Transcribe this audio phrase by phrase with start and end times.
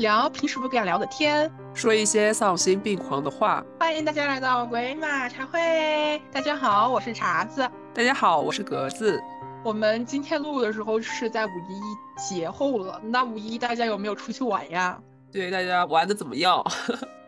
[0.00, 3.62] 聊平时不敢聊的天，说一些丧心病狂的话。
[3.78, 6.20] 欢迎大家来到鬼马茶会。
[6.32, 7.68] 大家好，我是茶子。
[7.92, 9.22] 大家好，我是格子。
[9.62, 14.98] 我们今天录的时候是在五一节后了，那五一大家有没有出去玩呀？
[15.30, 16.64] 对，大家玩的怎么样？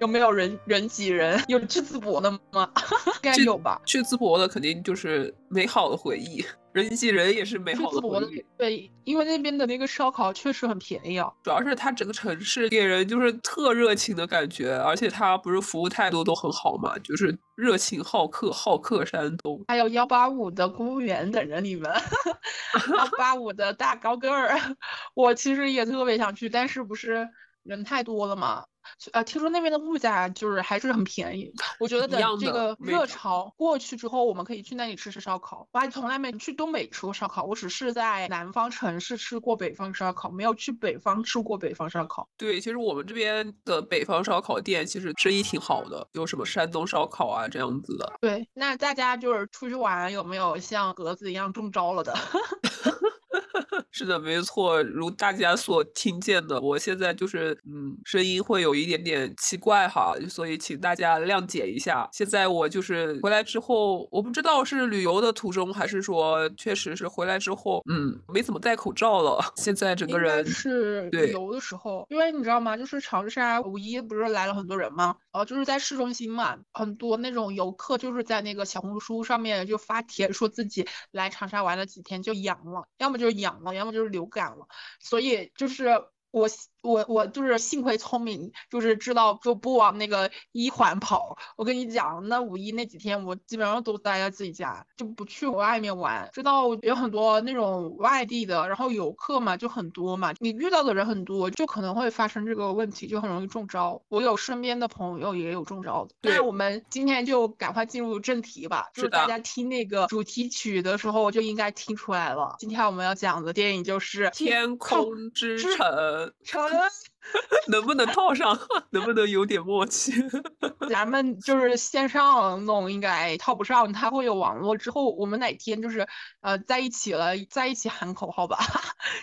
[0.02, 1.40] 有没有人人挤人？
[1.46, 2.68] 有去淄博的吗？
[3.22, 3.80] 应该有吧。
[3.86, 6.44] 去淄博的肯定就是美好的回忆。
[6.72, 8.44] 人挤人也是美好的回忆。
[8.58, 11.30] 对，因为那边的那个烧烤确实很便宜啊。
[11.44, 19.62] 主要是它整个城市给人就是特热情的感觉，而且它不是服务态度都很好嘛，就是热情好客，好客山东。
[19.68, 21.88] 还有幺八五的公务员等着你们，
[22.98, 24.58] 幺八五的大高个儿，
[25.14, 27.28] 我其实也特别想去，但是不是。
[27.64, 28.64] 人太多了嘛，
[29.12, 31.52] 呃，听说那边的物价就是还是很便宜。
[31.78, 35.66] 我觉得等这个热潮过去之后，我们可以去那里吃吃烧烤。
[35.72, 42.28] 我还从来没去东北吃过烧烤，我只是在南方城市吃过北方烧烤，没有去北方吃过北方烧烤。
[42.36, 48.12] 对，其实我们这边的北方烧烤店其实生意挺好的，有什么山东烧烤啊这样子的。
[48.20, 52.12] 对，那大家就是出去玩有没有像格子一样中招了的？
[53.90, 62.08] 是的，没错，如大家所听见的，我现在就是嗯，声音会有一点点奇怪哈，所以请大家谅解一下。
[62.12, 69.40] 现在我就是回来之后，我不知道是旅游的途中，还是说确实是回来之后，嗯，没怎么戴口罩了。
[69.56, 72.76] 现在整个人是旅游的时候，因为你知道吗？
[72.76, 75.16] 就是长沙五一不是来了很多人吗？
[75.32, 84.66] 哦，就是在市中心嘛，很多那种游客就是在那个小红书上面就发帖说自己来长沙玩了几天就阳了，要么就是阳了，要么就是流感了，
[85.00, 85.86] 所以就是
[86.30, 86.48] 我。
[86.82, 91.38] 我我就是幸亏聪明，就是知道就不往那个一环跑。
[91.56, 96.28] 我跟你讲，那五一那几天我基本上都待在自己家，就不去外面玩。
[96.32, 104.02] 知道有很多那种外地的，然后游客嘛就很多嘛，你遇到的人很多，就可能会发生这个问题，就很容易中招。
[104.08, 106.14] 我有身边的朋友也有中招的。
[106.22, 112.56] 那我们今天就赶快进入正题吧，就是大家听那个主题曲的时候就应该听出来了。
[112.58, 115.86] 今天我们要讲的电影就是《天空之城》。
[116.72, 116.88] Uh,
[117.68, 118.58] 能不能套上？
[118.90, 120.12] 能不能有点默契？
[120.90, 123.92] 咱们就是线上弄，应该套不上。
[123.92, 126.06] 它会有网络之后，我们哪天就是
[126.40, 128.58] 呃在一起了，在一起喊口号吧。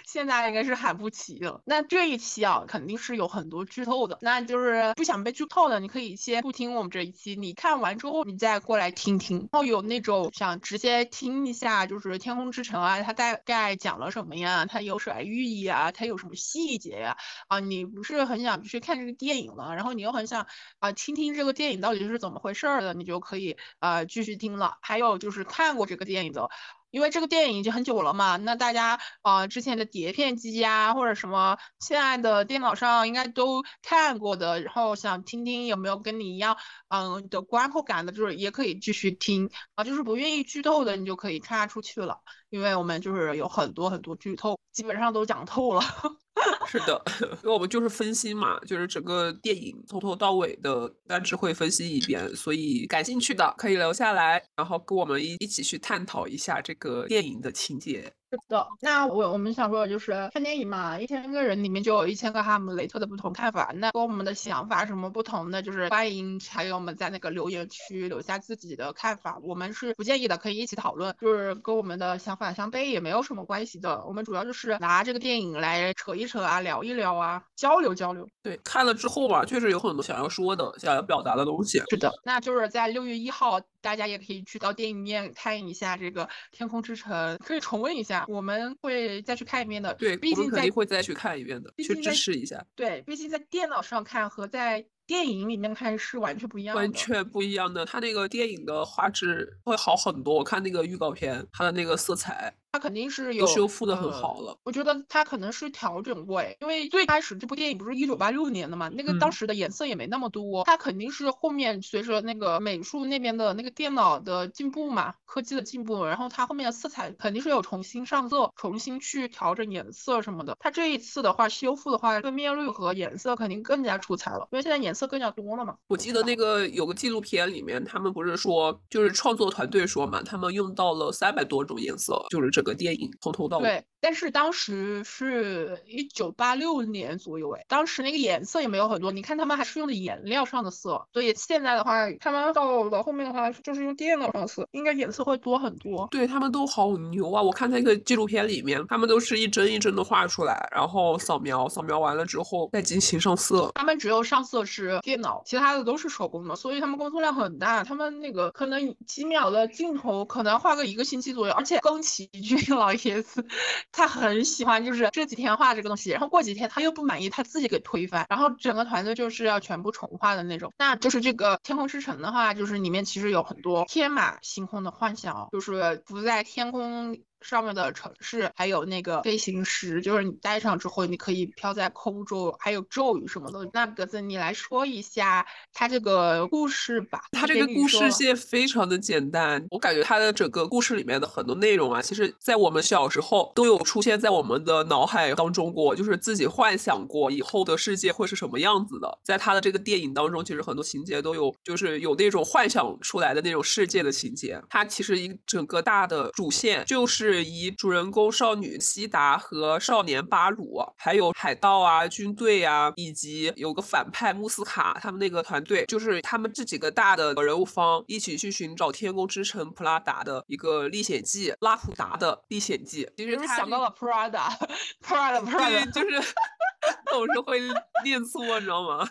[0.06, 1.62] 现在应该是喊不齐了。
[1.66, 4.18] 那这一期啊，肯定是有很多剧透的。
[4.22, 9.38] 那就是不想被剧透的，你可以先不听我们这一期，你看完之后你再过来听听。
[9.52, 14.66] 然后有那种想直接听一下，就是《天空之城》啊，它大概讲了什么呀？
[14.66, 15.92] 它有什么寓意啊？
[15.92, 17.18] 它有什么细节呀？
[17.50, 17.89] 啊，你。
[17.90, 20.48] 不是很想去看这个电影了，然后你又很想
[20.80, 24.78] 啊听听这个电影到底是怎么回事儿的，你就可以啊继续听了。
[24.82, 26.50] 还有就是看过这个电影的，
[26.92, 36.58] 因为这个电影已经很久了嘛，那大家啊之前的碟片机呀或者什么现在的电脑上应该都看过的，然后想听听有没有跟你一样
[36.90, 42.18] 嗯的观后感的，就是也可以继续听啊，就是不愿意剧透的你就可以看出去了，
[42.50, 45.82] 因为我们就是有很多很多剧透，基本上都讲透了。
[46.66, 47.04] 是的，
[47.44, 58.14] 因为我们就是分析嘛，就是整个电影从头到尾的大致会分析一遍，所以感兴趣的可以留下来，然后跟我们一一起去探讨一下这个电影的情节。
[58.32, 78.28] 是的，那我我们想说的就是看电影嘛，一千个人里面就有一千个哈姆雷特的不同看法，那跟我们的想法什么不同的，就是欢迎还有我们在那个留言区留下自己的看法，我们是不建议的，可以一起讨论，就是跟我们的想法相悖也没有什么关系的，我们主要就是拿这个电影来扯一扯啊，聊一聊啊，交流交流。
[78.44, 81.82] 对，看了之后吧，确实有很多想要说的、想要表达的东西。
[81.90, 83.60] 是的，那就是在六月一号。
[83.82, 88.19] 大家也可以去到电影院看一下这个《天空之城》，可以重温一下。
[88.28, 89.94] 我们会再去看一遍的。
[89.96, 92.66] 对，毕竟肯定会再去看一遍的，去支持一下。
[92.76, 96.80] 对，毕竟在电脑上看和在电影里面看是完全不一样的。
[96.80, 100.36] 完全不一样的，它那个电影的画质会好很多。
[100.36, 102.54] 我看那个预告片，它的那个色彩。
[102.72, 120.56] 它肯定是有修复的很好了，我觉得它可能是调整过，因为最开始这部电影不是一九八六年的嘛，那个当时的颜色也没那么多，它肯定是后面随着那个美术那边的那个电脑的进步嘛，科技的进步，然后它后面的色彩肯定是有重新上色，重新去调整颜色什么的。
[120.60, 124.99] 它这一次的话修复的话，分辨率和颜色肯定更加出彩了，因为现在颜色。
[125.00, 125.76] 色更加多了嘛。
[125.88, 133.64] 我记得那个有个纪录片里面，他们不是说，就是创作团队说嘛，他们用到了三百多种颜色，就是整个电影从头到尾。
[133.64, 146.08] 对，但是当时是一九八六年左右，哎，当时那个颜色也没有很多，你看他们还是用的颜料上的色，所以现在的话，他们到了后面的话就是用电脑上色，应该颜色会多很多。
[146.12, 147.42] 对他们都好牛啊！
[147.42, 153.72] 我看那个纪录片里面，他们都是一帧一帧的画出来，然后扫描，扫描完了之后再进行上色。
[153.76, 157.84] 他们只有上色是电脑，其他的都是手工的，所以他们工作量很大。
[157.84, 163.46] 他们那个可能几秒的镜头可能画个一个星期左右，而且宫崎骏 老爷子
[163.92, 170.74] 他很喜欢，就是这几天画这个东西，然后过几天他又不满意，他自己给推翻，然后整个团队就是要全部重画的那种。
[170.78, 177.18] 那就是这个《天空之城》的话，就是里面其实有很多天马行空的幻想，就是浮在天空。
[177.42, 183.70] 上面的城市，还有那个飞行石，就是你戴上之后，你可以飘在空中，还有咒语什么的。
[183.74, 187.24] 那格子，你来说一下它这个故事吧。
[187.32, 199.18] 它这个故事线非常的简单，我感觉它的整个故事里面的很多内容啊，其实在我们小时候都有出现在我们的脑海当中过，就是自己幻想过以后的世界会是什么样子的。
[199.24, 204.62] 在他的这个电影当中，其实很多情节都有，就是有那种幻想出来的那种世界的情节。
[204.70, 207.29] 它其实一整个大的主线就是。
[207.32, 223.08] 是以主人公少女西达和少年巴鲁，还有海盗啊、军队啊，以及有个反派穆斯卡，他们那个团队，就是他们这几个大的人物方一起去寻找天空之城普拉达的一个历险记，拉普达的历险记。
[223.16, 226.20] 其实他想到了 Prada，Prada，Prada， 就是
[227.12, 227.62] 总是会
[228.04, 229.08] 念错，你知道吗？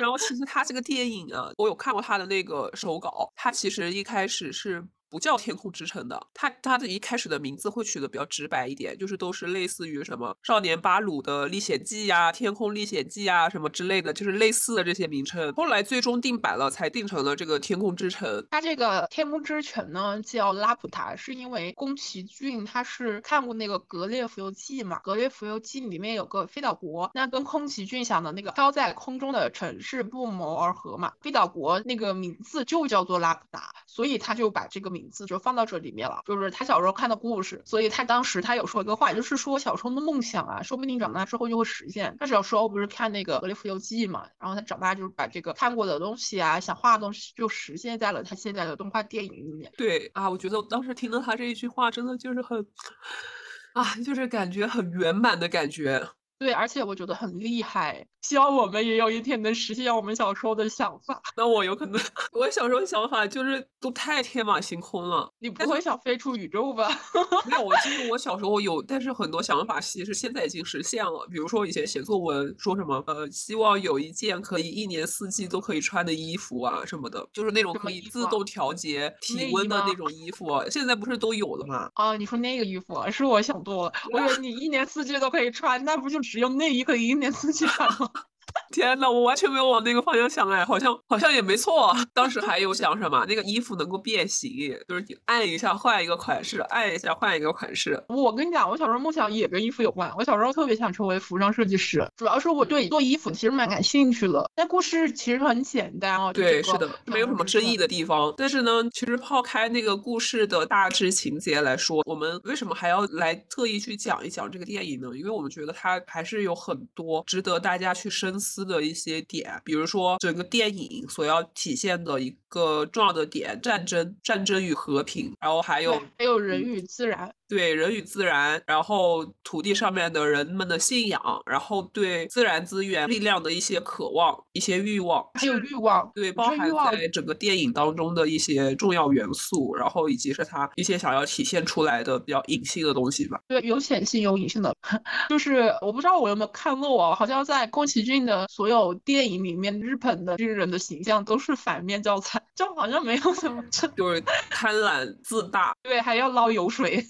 [0.00, 4.82] 然后其实他这个电影啊，我有看过他的那个手稿，他其实一开始是。
[5.10, 15.52] 不叫天空之城的，它它的一开始的名字会取的比较直白一点，就是都是类似于什么少年巴鲁的历险记呀、天空历险记啊什么之类的，就是类似的这些名称。
[15.54, 18.46] 后来最终定版了，才定成了这个天空之城。
[18.52, 31.12] 它这个天空之城呢叫拉普塔，是因为宫崎骏他是看过那个《格列佛游记》嘛，《格列佛游记》里面有个飞岛国，那跟宫崎骏想的那个飘在空中的城市不谋而合嘛。
[31.20, 34.99] 飞岛国那个名字就叫做拉普达，所以他就把这个名。
[35.00, 42.16] 名字就放到这里面了，就是他小时候看的故事，所以他当时他有说一个话，就是说小时候的梦想啊，说不定长大之后就会实现。
[42.18, 49.72] 他小时候不是看那个《格列佛游记》嘛，然后他长大就是把这个看过的东西啊，想画的东西就实现在了他现在的动画电影里面。
[49.76, 52.66] 对啊，我觉得我当时听到他这一句话，真的就是很
[53.72, 56.08] 啊，就是感觉很圆满的感觉。
[56.38, 58.06] 对，而且我觉得很厉害。
[58.22, 61.20] 希望我们也有一天能实现我们小时候的想法。
[61.36, 62.00] 那我有可能，
[62.32, 65.32] 我小时候想法就是都太天马行空了。
[65.38, 66.88] 你不会想飞出宇宙吧？
[67.46, 71.26] 没有，我其实我小时候有，但是很多想法其实现在已经实现了。
[71.30, 80.62] 比如说以前写作文说什么，呃，希望有一件可以一年四季都可以穿的衣服啊什么的，就是那种可以自动调节体温的那种衣服。
[80.70, 81.90] 现在不是都有了吗？
[81.94, 88.09] 啊，你说那个衣服是我想多了，我以为你一年四季都可以穿，那不就只有内衣可以一年四季穿吗？
[88.72, 91.94] 天呐，我完全没有往那个方向想哎，好像好像也没错。
[92.14, 94.50] 当时还有想什么，那个衣服能够变形，
[94.88, 98.02] 就是你按一下换一个款式，按一下换一个款式。
[98.08, 100.12] 我跟你讲，我小时候梦想也跟衣服有关。
[100.16, 104.48] 我小时候特别想成为服装设计师，主要是我对做衣服其实蛮感兴趣的。
[104.56, 108.32] 那故事其实很简单哦，对，是的，没有什么争议的地方。
[108.36, 115.08] 但是呢，其实抛开那个故事的大致情节来说，我们为什么还要来特意去讲一讲这个电影呢？
[115.16, 118.60] 因为我们觉得它还是有很多值得大家去深思。
[118.70, 127.34] 的一些点，比如说整个电影所要体现的一个重要的点，战争、战争与和平，然后还有还有人与自然。
[127.50, 143.40] 对人与自然，然后土地上面的人们的信仰，然后对自然资源力量的一些渴望、一些欲望，还有欲望，对，包含在整个电影当中的一些重要元素，然后以及是他一些想要体现出来的比较隐性的东西吧。
[143.48, 144.72] 对，有显性有隐性的，
[145.28, 153.60] 就是我不知道我有没有看漏啊，好像在宫崎骏的所有电影里面，日本的军人的形象都是反面教材，就好像没有什么，
[153.96, 157.04] 就是贪婪自大，对，还要捞油水。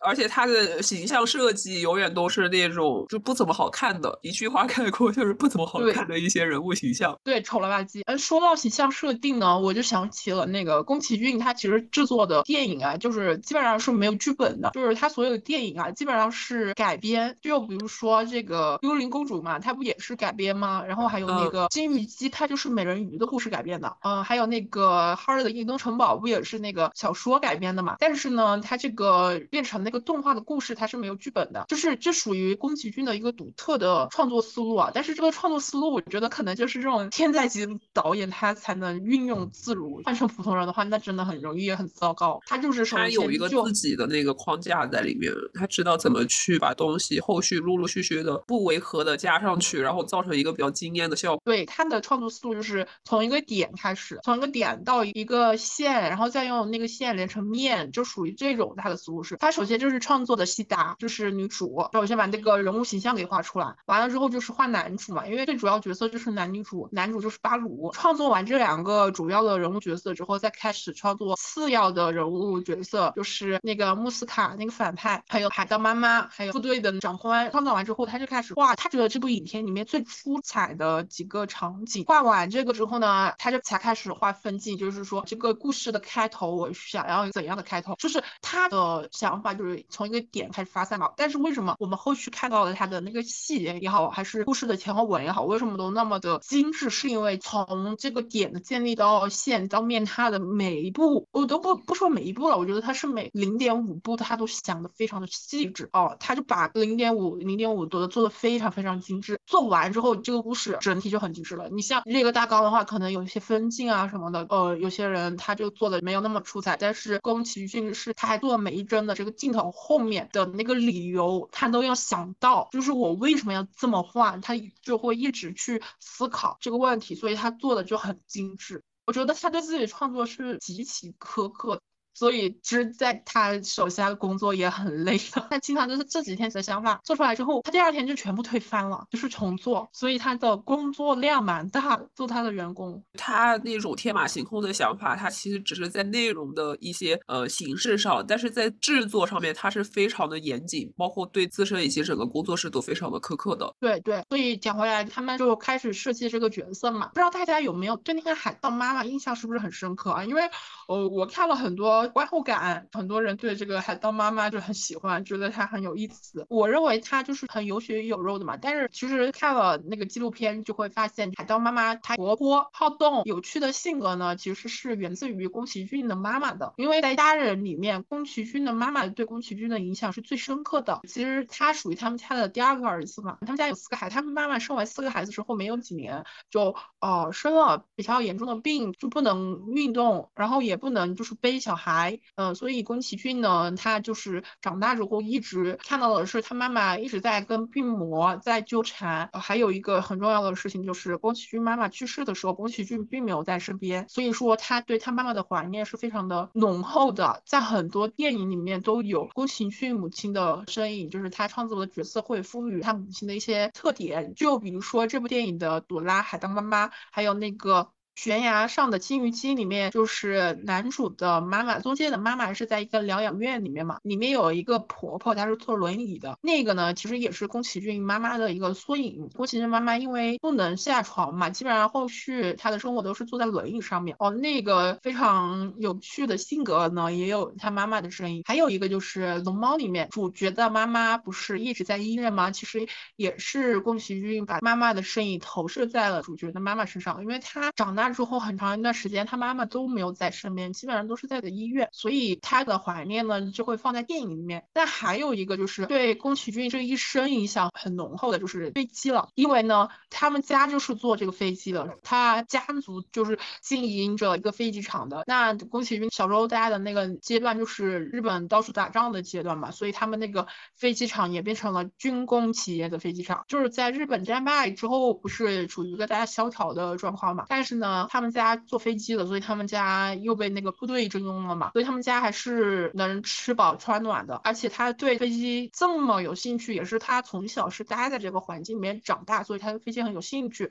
[0.00, 7.18] 而且他的形象设计永远都是那种就不怎么好看的，一句话概括就是不怎么好看的一些人物形象。
[7.24, 8.02] 对，丑了吧唧。
[8.06, 17.36] 嗯，说到形象设定呢，我就想起了那个宫崎骏，他其实制作的电影啊，就是基本上是没有剧本的，就是他所有的电影啊，基本上是改编。
[17.42, 20.84] 就比如说这个幽灵公主嘛，它不也是改编吗？
[20.86, 23.96] 然后还有那个金鱼姬，它就是美人鱼的故事改编的。
[24.02, 27.96] 嗯，还有那个哈尔的印东城堡，不也是那个小说改编的嘛？
[27.98, 29.87] 但是呢，它这个变成。
[29.88, 34.90] 那个动画的故事它是没有剧本的，就是这属于宫崎骏的一个独特的创作思路啊。
[34.92, 42.38] 但是这个创作思路，我觉得可能就是这种 天才级导演他才能运用自如，换成普通人的话，那真的很容易也很糟糕。
[42.46, 51.40] 他就是他有一个自己的那个框架在里面，他知道怎么去把东西后续陆陆续续的不违和的加上去，然后造成一个比较惊艳的效果。
[51.46, 59.36] 对他的创作思路就是从一个点开始，从一个点到一个线，然后再用那个线连成面，就属于这种他的思路是。
[59.38, 67.90] 他首先就是创作的西达，就是女主，那我先把那个人物形象给画出来，完了之后就是画男主嘛，因为最主要角色就是男女主，男主就是巴鲁。
[67.92, 77.50] 创作完这两个主要的人物角色之后，再开始创作次要的人物角色，就是那个穆斯卡那个反派，还有海盗妈妈，还有部队的长官。
[77.50, 82.04] 创造完之后，他就开始画，他觉得这部影片里面最出彩的几个场景。
[82.04, 91.10] 画完这个之后呢，他就才开始画分镜，就是说这个故事的开头，我想要怎样的开头，就是他的想法就是从一个点开始发散嘛。
[91.16, 96.88] 但是为什么我们后续看到了他的那个细节也好，还是故事的前后文也好，为什么都那么的精致？
[96.90, 109.38] 是因为从这个点的建立到线到面，他的每一步我都不不说每一步了，我觉得他是每零点五步他都想的非常的细致哦，他就把零点五零点五都做的非常非常精致。
[109.46, 111.68] 做完之后，这个故事整体就很精致了。
[111.68, 128.84] 你像这个大纲的话，可能有一些分镜啊什么的，呃，有些人他就做的没有那么出彩，但是宫崎骏是他还做了每一帧的这个镜头后面的那个理由，他都要想到，就是我为什么要这么画，他就会一直去思考这个问题，所以他做的就很精致。
[129.06, 131.80] 我觉得他对自己创作是极其苛刻。
[132.18, 135.46] 所以，其实在他手下工作也很累的。
[135.50, 139.88] 他经常就是这几天的想法做出来之后，他第二天就全部推翻了，就是重做。
[139.92, 143.00] 所以他的工作量蛮大，做他的员工。
[143.14, 153.72] 他那种天马行空的想法，他其实只是在内容的一些呃形式上，但是在制作上面，他是非常的严谨，包括对自身以及整个工作室都非常的苛刻的。
[153.78, 157.06] 对对，所以讲回来，他们就开始设计这个角色嘛。
[157.10, 160.24] 不知道大家有没有对那个海盗妈妈印象是不是很深刻啊？
[160.24, 160.42] 因为
[160.88, 162.07] 呃，我看了很多。
[162.08, 166.46] 观后感，很多人对这个海盗妈妈就很喜欢，觉得她很有意思。
[166.48, 168.56] 我认为她就是很有血有肉的嘛。
[168.56, 176.74] 但是其实看了那个纪录片，就会发现海盗妈妈她活泼好动、有趣的性格呢，其实是源自于宫崎骏的妈妈的。
[176.76, 181.00] 因为在家人里面，宫崎骏的妈妈对宫崎骏的影响是最深刻的。
[181.08, 191.97] 其实他属于他们家的第二个儿子嘛，他们家有四个孩，他们妈妈生完四个孩子之后没有几年就呃生了比较严重的病，就不能运动，然后也不能就是背小孩。
[191.98, 199.28] 来嗯，所以宫崎骏呢，他就是长大之后一直看到的是他妈妈一直在跟病魔在纠缠。
[199.32, 207.42] 还有一个很重要的事情就是，宫崎骏妈妈去世的时候，宫崎骏并没有在身边，所以说他对他妈妈的怀念是非常的浓厚的。
[207.44, 217.90] 在很多电影里面都有宫崎骏母亲的身影，就是他创作的角色会赋予他母亲的一些特点，就比如说这部电影的朵拉海盗妈妈，还有那个。
[218.18, 229.30] 悬崖上的金鱼姬里面，就是男主的妈妈，宗介的妈妈是在一个疗养院里面嘛，里面有一个婆婆，她是坐轮椅的，那个呢，其实也是宫崎骏妈妈的一个缩影。
[229.36, 234.16] 宫崎骏妈妈因为不能下床嘛，基本上后续她的生活都是坐在轮椅上面。
[234.18, 238.42] 哦，那个非常有趣的性格呢，也有她妈妈的身影。
[238.44, 242.50] 还有一个就是龙猫里面主角的妈妈不是一直在医院吗？
[242.50, 248.07] 其实也是宫崎骏把妈妈的身影投射在了主角的妈妈身上，因为她长大。
[248.14, 254.64] 之后很长一段时间，他妈妈都没有在身边，基本上都是在的医院，所以他的怀念呢就会放在电影里面。
[254.72, 265.24] 但还有一个就是对宫崎骏这一生影响很浓厚的就是飞机了，因为呢他们家就是做这个飞机的，他家族就是经营着一个飞机场的。
[265.26, 270.46] 那宫崎骏小时候待的那个阶段就是日本到处打仗的阶段嘛，所以他们那个
[270.76, 273.44] 飞机场也变成了军工企业的飞机场。
[273.48, 277.97] 就是在日本战败之后，不是处于一个大家萧条的状况嘛，但是呢。
[278.08, 284.36] 他们家坐飞机的，所以他们家又被那个部队征用了嘛，所以他们家还是能吃饱穿暖的。
[284.44, 290.70] 而且他对飞机这么有兴趣，也是他从小是待在这个环境里面长大，所以他对飞机很有兴趣。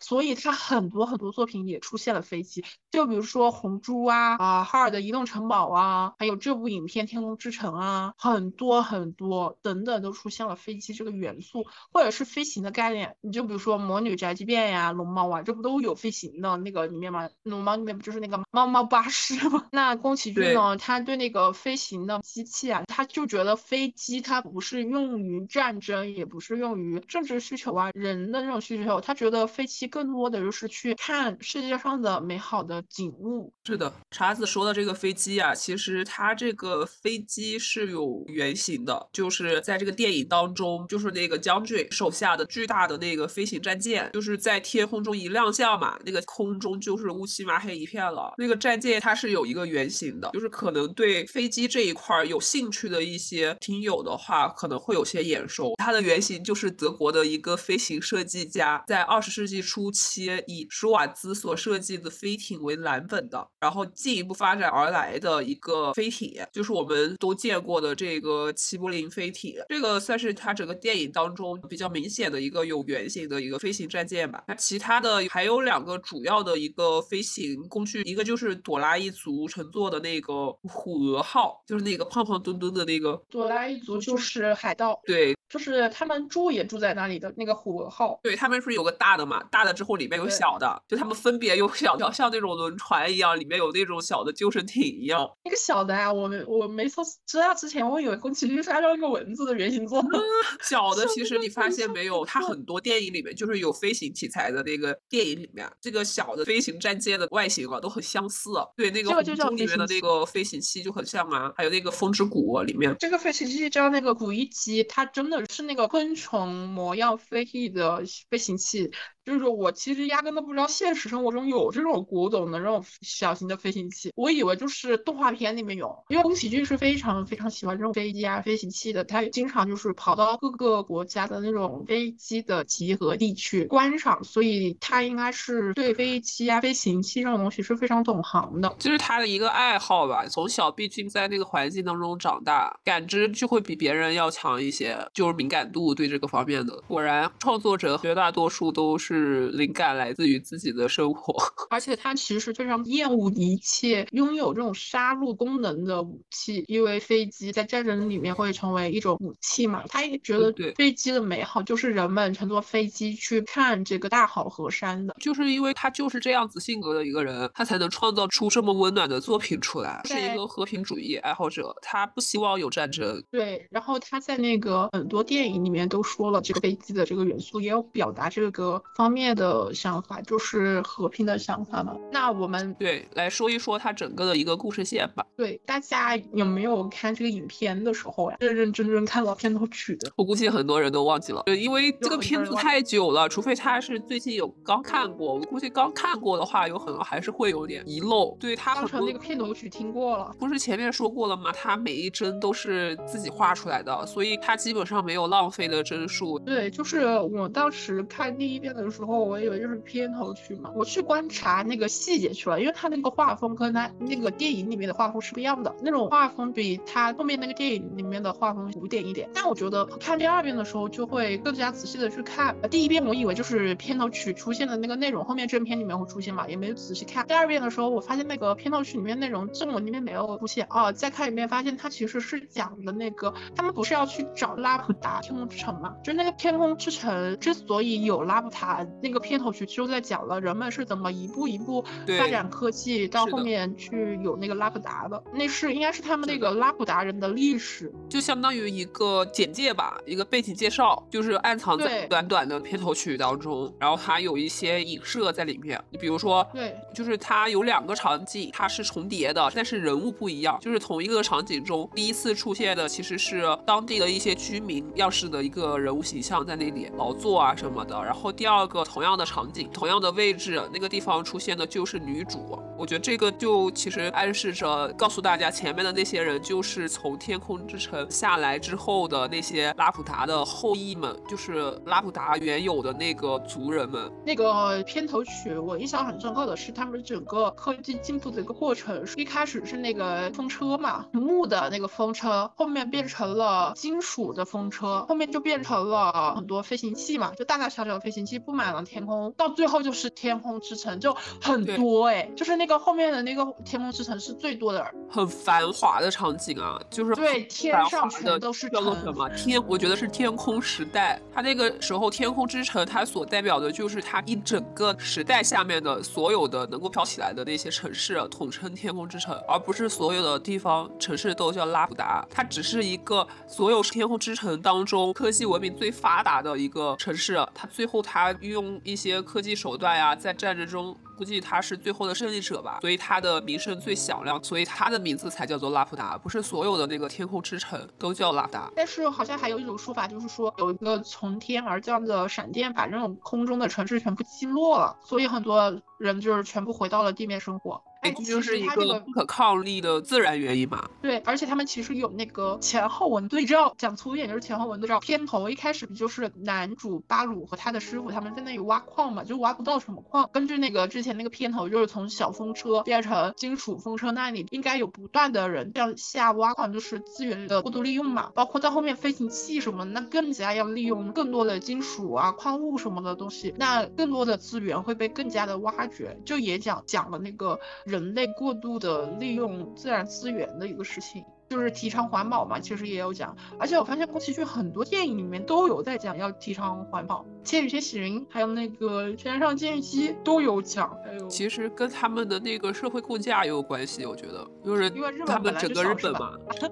[0.00, 13.16] 所以他很多很多作品也出现了飞机，就比如说红猪啊啊哈尔的移动城堡啊，还有这部影片天空之城啊，很多很多等等都出现了飞机这个元素，或者是飞行的概念。
[13.20, 17.28] 你就比如说魔女宅急便呀，龙猫啊，这不都有飞行的那个里面吗？
[17.42, 19.66] 龙猫里面不就是那个猫猫巴士吗？
[19.72, 29.89] 那宫崎骏呢，他对那个飞行的机器啊，他就觉得飞机它不是用于战争，也不是用于政治需求啊，人的这种需求，他觉得飞机。
[29.90, 33.52] 更多的就是去看世界上的美好的景物。
[33.66, 48.34] 是的，茶子说的这个飞机啊，其实它这个飞机是有原型的，就是在这个电影当中，就是那个将军手下的巨大的那个飞行战舰，就是在天空中一亮相嘛，那个空中就是乌漆麻黑一片了。
[48.38, 55.74] 那个战舰它是有一个原型的，就是可能对飞机这一块有兴趣的一些听友的话，可能会有些眼熟。
[55.78, 69.54] 它的原型就是德国的一个飞行设计家，在二十世纪初期以舒瓦兹所设计的飞艇为蓝本的，然后进一步发展而来的一个飞艇，就是我们都见过的这个齐柏林飞艇。
[69.68, 74.42] 这个算是它整个电影当中比较明显的一个有原型的一个飞行战舰吧。
[74.48, 83.22] 那其他的还有两个主要的一个飞行工具，一个就是朵拉一族乘坐的那个虎鹅号，就是那个胖胖墩墩的那个。
[83.30, 85.00] 朵拉一族就是海盗。
[85.06, 85.36] 对。
[85.50, 95.28] 就是他们住也住在那里的那个虎鹅号，对他们是有个大的嘛，大的之后里面有小的，就他们分别有小的，像那种轮船一样，里面有那种小的救生艇一样。
[95.44, 100.08] 那个小的啊，我我没错，知道之前我以为宫崎骏是按照那个蚊子的原型做的。
[100.62, 108.50] 小的其实你发现没有，它很多电影里面就是有飞行题材的那个电影里面，这个小的飞行战舰的外形啊都很相似。
[108.76, 115.44] 对，那个就叫里面的那个飞行器就很像啊，还有那个风之谷里面这个飞行器叫那个古一机，它真的。
[115.50, 118.88] 是那个昆虫模样飞翼的飞行器。
[119.22, 140.26] 就是我其实压根都不知道现实生活中有这种古董的这种小型的飞行器，我以为就是动画片里面有，因为宫崎骏是非常非常喜欢这种飞机啊飞行器的，他经常就是跑到各个国家的那种飞机的集合地去观赏，所以他应该是对飞机啊飞行器这种东西是非常懂行的，就是他的一个爱好吧。
[140.26, 146.82] 从小毕竟在那个环境当中长大，感知就会比别人要强一些，就是敏感度对这个方面的。
[146.88, 149.49] 果然，创作者绝大多数都是。
[149.50, 151.34] 是灵感来自于自己的生活，
[151.70, 159.82] 而且他其实非常厌恶一切拥有这种杀戮功能的武器，因为飞机在战争里面会成为一种武器嘛。
[159.88, 170.00] 他也觉得飞机的美好就是人们乘坐飞机去看这个大好河山的，就是因为他就是这样子性格的一个人，他才能创造出这么温暖的作品出来。
[170.04, 173.22] 是一个和平主义爱好者，他不希望有战争。
[173.30, 178.82] 对，然后他在那个很多电影里面都说了这个飞机的这个元素，也有表达这个。
[178.96, 181.96] 方面的想法就是和平的想法嘛。
[182.12, 185.24] 那我们对来说一说它整个的一个故事线吧。
[185.36, 190.10] 对，大家有没有看这个影片的时候呀，认认真真看到片头曲的？
[190.16, 195.34] 我估计很多人都忘记了，对，因为这个片子太久了，除非他是最近有刚看过。
[195.34, 198.36] 我估计刚看过的话，有很多还是会有点遗漏。
[198.40, 200.34] 对他当成那个片头曲听过了。
[200.38, 201.52] 不是前面说过了吗？
[201.52, 206.38] 他每一帧都是自己画出来的，所以他基本上没有浪费的帧数。
[206.40, 209.19] 对，就是我当时看第一遍的时候。
[209.24, 219.28] 我以为就是片头曲嘛，我去观察那个细节去了，因为他那个画风跟他那个电影里面的画风是不一样的，那种画风比他后面那个电影里面的画风古典一点。
[219.34, 222.56] 但我觉得看第二遍的时候就会更加仔细的去看。
[222.70, 227.26] 第一遍我以为就是片头曲出现的那个内容，后面正片里面会出现嘛，也没有仔细看。
[227.26, 239.20] 第二遍的时候，我发现那个片头曲里面内容正文里面没有出现哦，再看一遍发现它其实是讲的那个他们不是要去找拉普达天空之城嘛，就是那个天空之城之所以有拉普达那个。
[239.20, 241.84] 片头曲就在讲了人们是怎么一步一步
[242.18, 255.80] 发展科技，到后面去有那个拉普达的，那是应该是他们那个拉普达人的历史，就相当于一个简介吧，一个背景介绍，就是暗藏在短短的片头曲当中，然后它有一些影射在里面。
[255.90, 260.58] 你比如说，对，就是它有两个场景，它是重叠的，但是人物不一样。
[260.60, 269.10] 就是同一个场景中，第一次出现的其实是当地的一些居民样式的一个人物形象在那里劳作啊什么的，然后第二个同同样。
[269.20, 272.58] 的场景，同样的位置，那个地方出现的就是女主。
[272.80, 284.10] 我觉得这个就其实暗示着，告诉大家前面的那些人就是从天空之城下来之后的那些拉普达的后裔们，就是拉普达原有的那个族人们。
[284.24, 299.34] 那个片头曲我印象很深刻的是，他们整个科技进步的一个过程，一开始是那个风车嘛，木的那个风车，后面变成了金属的风车，后面就变成了很多飞行器嘛，就大大小小的飞行器布满了天空。
[299.36, 309.62] 到最后就是天空之城，就很多哎，就是那个后面的那个天空之城是最多的，很繁华的场景啊，就是对，天上全都是叫做什么天？
[309.66, 311.20] 我觉得是天空时代。
[311.32, 322.26] 它那个时候天空之城，它所代表的就是它一整个时代下面的所有的能够飘起来的那些城市，统称天空之城，而不是所有的地方城市都叫拉普达。
[322.30, 327.44] 它只是一个所有天空之城当中科技文明最发达的一个城市。
[327.54, 330.96] 它最后它运用一些科技手段呀，在战争中。
[331.20, 338.70] 估计他是最后的胜利者吧，所以他的名声最响亮，所以他的名字才叫做拉普达，不是所有的那个天空之城都叫拉达。
[338.74, 347.78] 但是好像还有一种说法，就是说有一个从天而降的闪电，把那种空中的城市全部击落了，所以很多人就是全部回到了地面生活。
[348.00, 350.88] 哎，这就是一个不可抗力的自然原因嘛。
[351.02, 354.98] 对，而且他们其实有那个前后文对照，讲粗一点就是前后文对照。
[355.00, 360.28] 片头一开始不就是男主巴鲁和他的师傅他们在那里挖矿嘛，就挖不到什么矿。
[360.32, 361.10] 根据那个之前。
[361.20, 368.30] 那个片头就是从小风车变成金属风车，那里应该有不断的人向下挖矿，就是资源的过度利用嘛。
[368.32, 376.16] 包括在后面飞行器什么，那更加要利用更多的金属啊、矿物什么的东西，那更多的资源会被更加的挖掘。
[376.24, 377.58] 就也讲讲了那个
[377.90, 381.24] 人类过度的利用自然资源的一个事情。
[381.50, 390.96] 就是提倡环保嘛，其实也有讲，而且我发现宫崎骏很多电影里面都有在讲要提倡环保，《千与千寻》还有那个《天上剑姬》都有讲。
[391.04, 396.30] 还有，其实跟他们的那个社会构架也有关系，我觉得，就是因为他们整个日本嘛。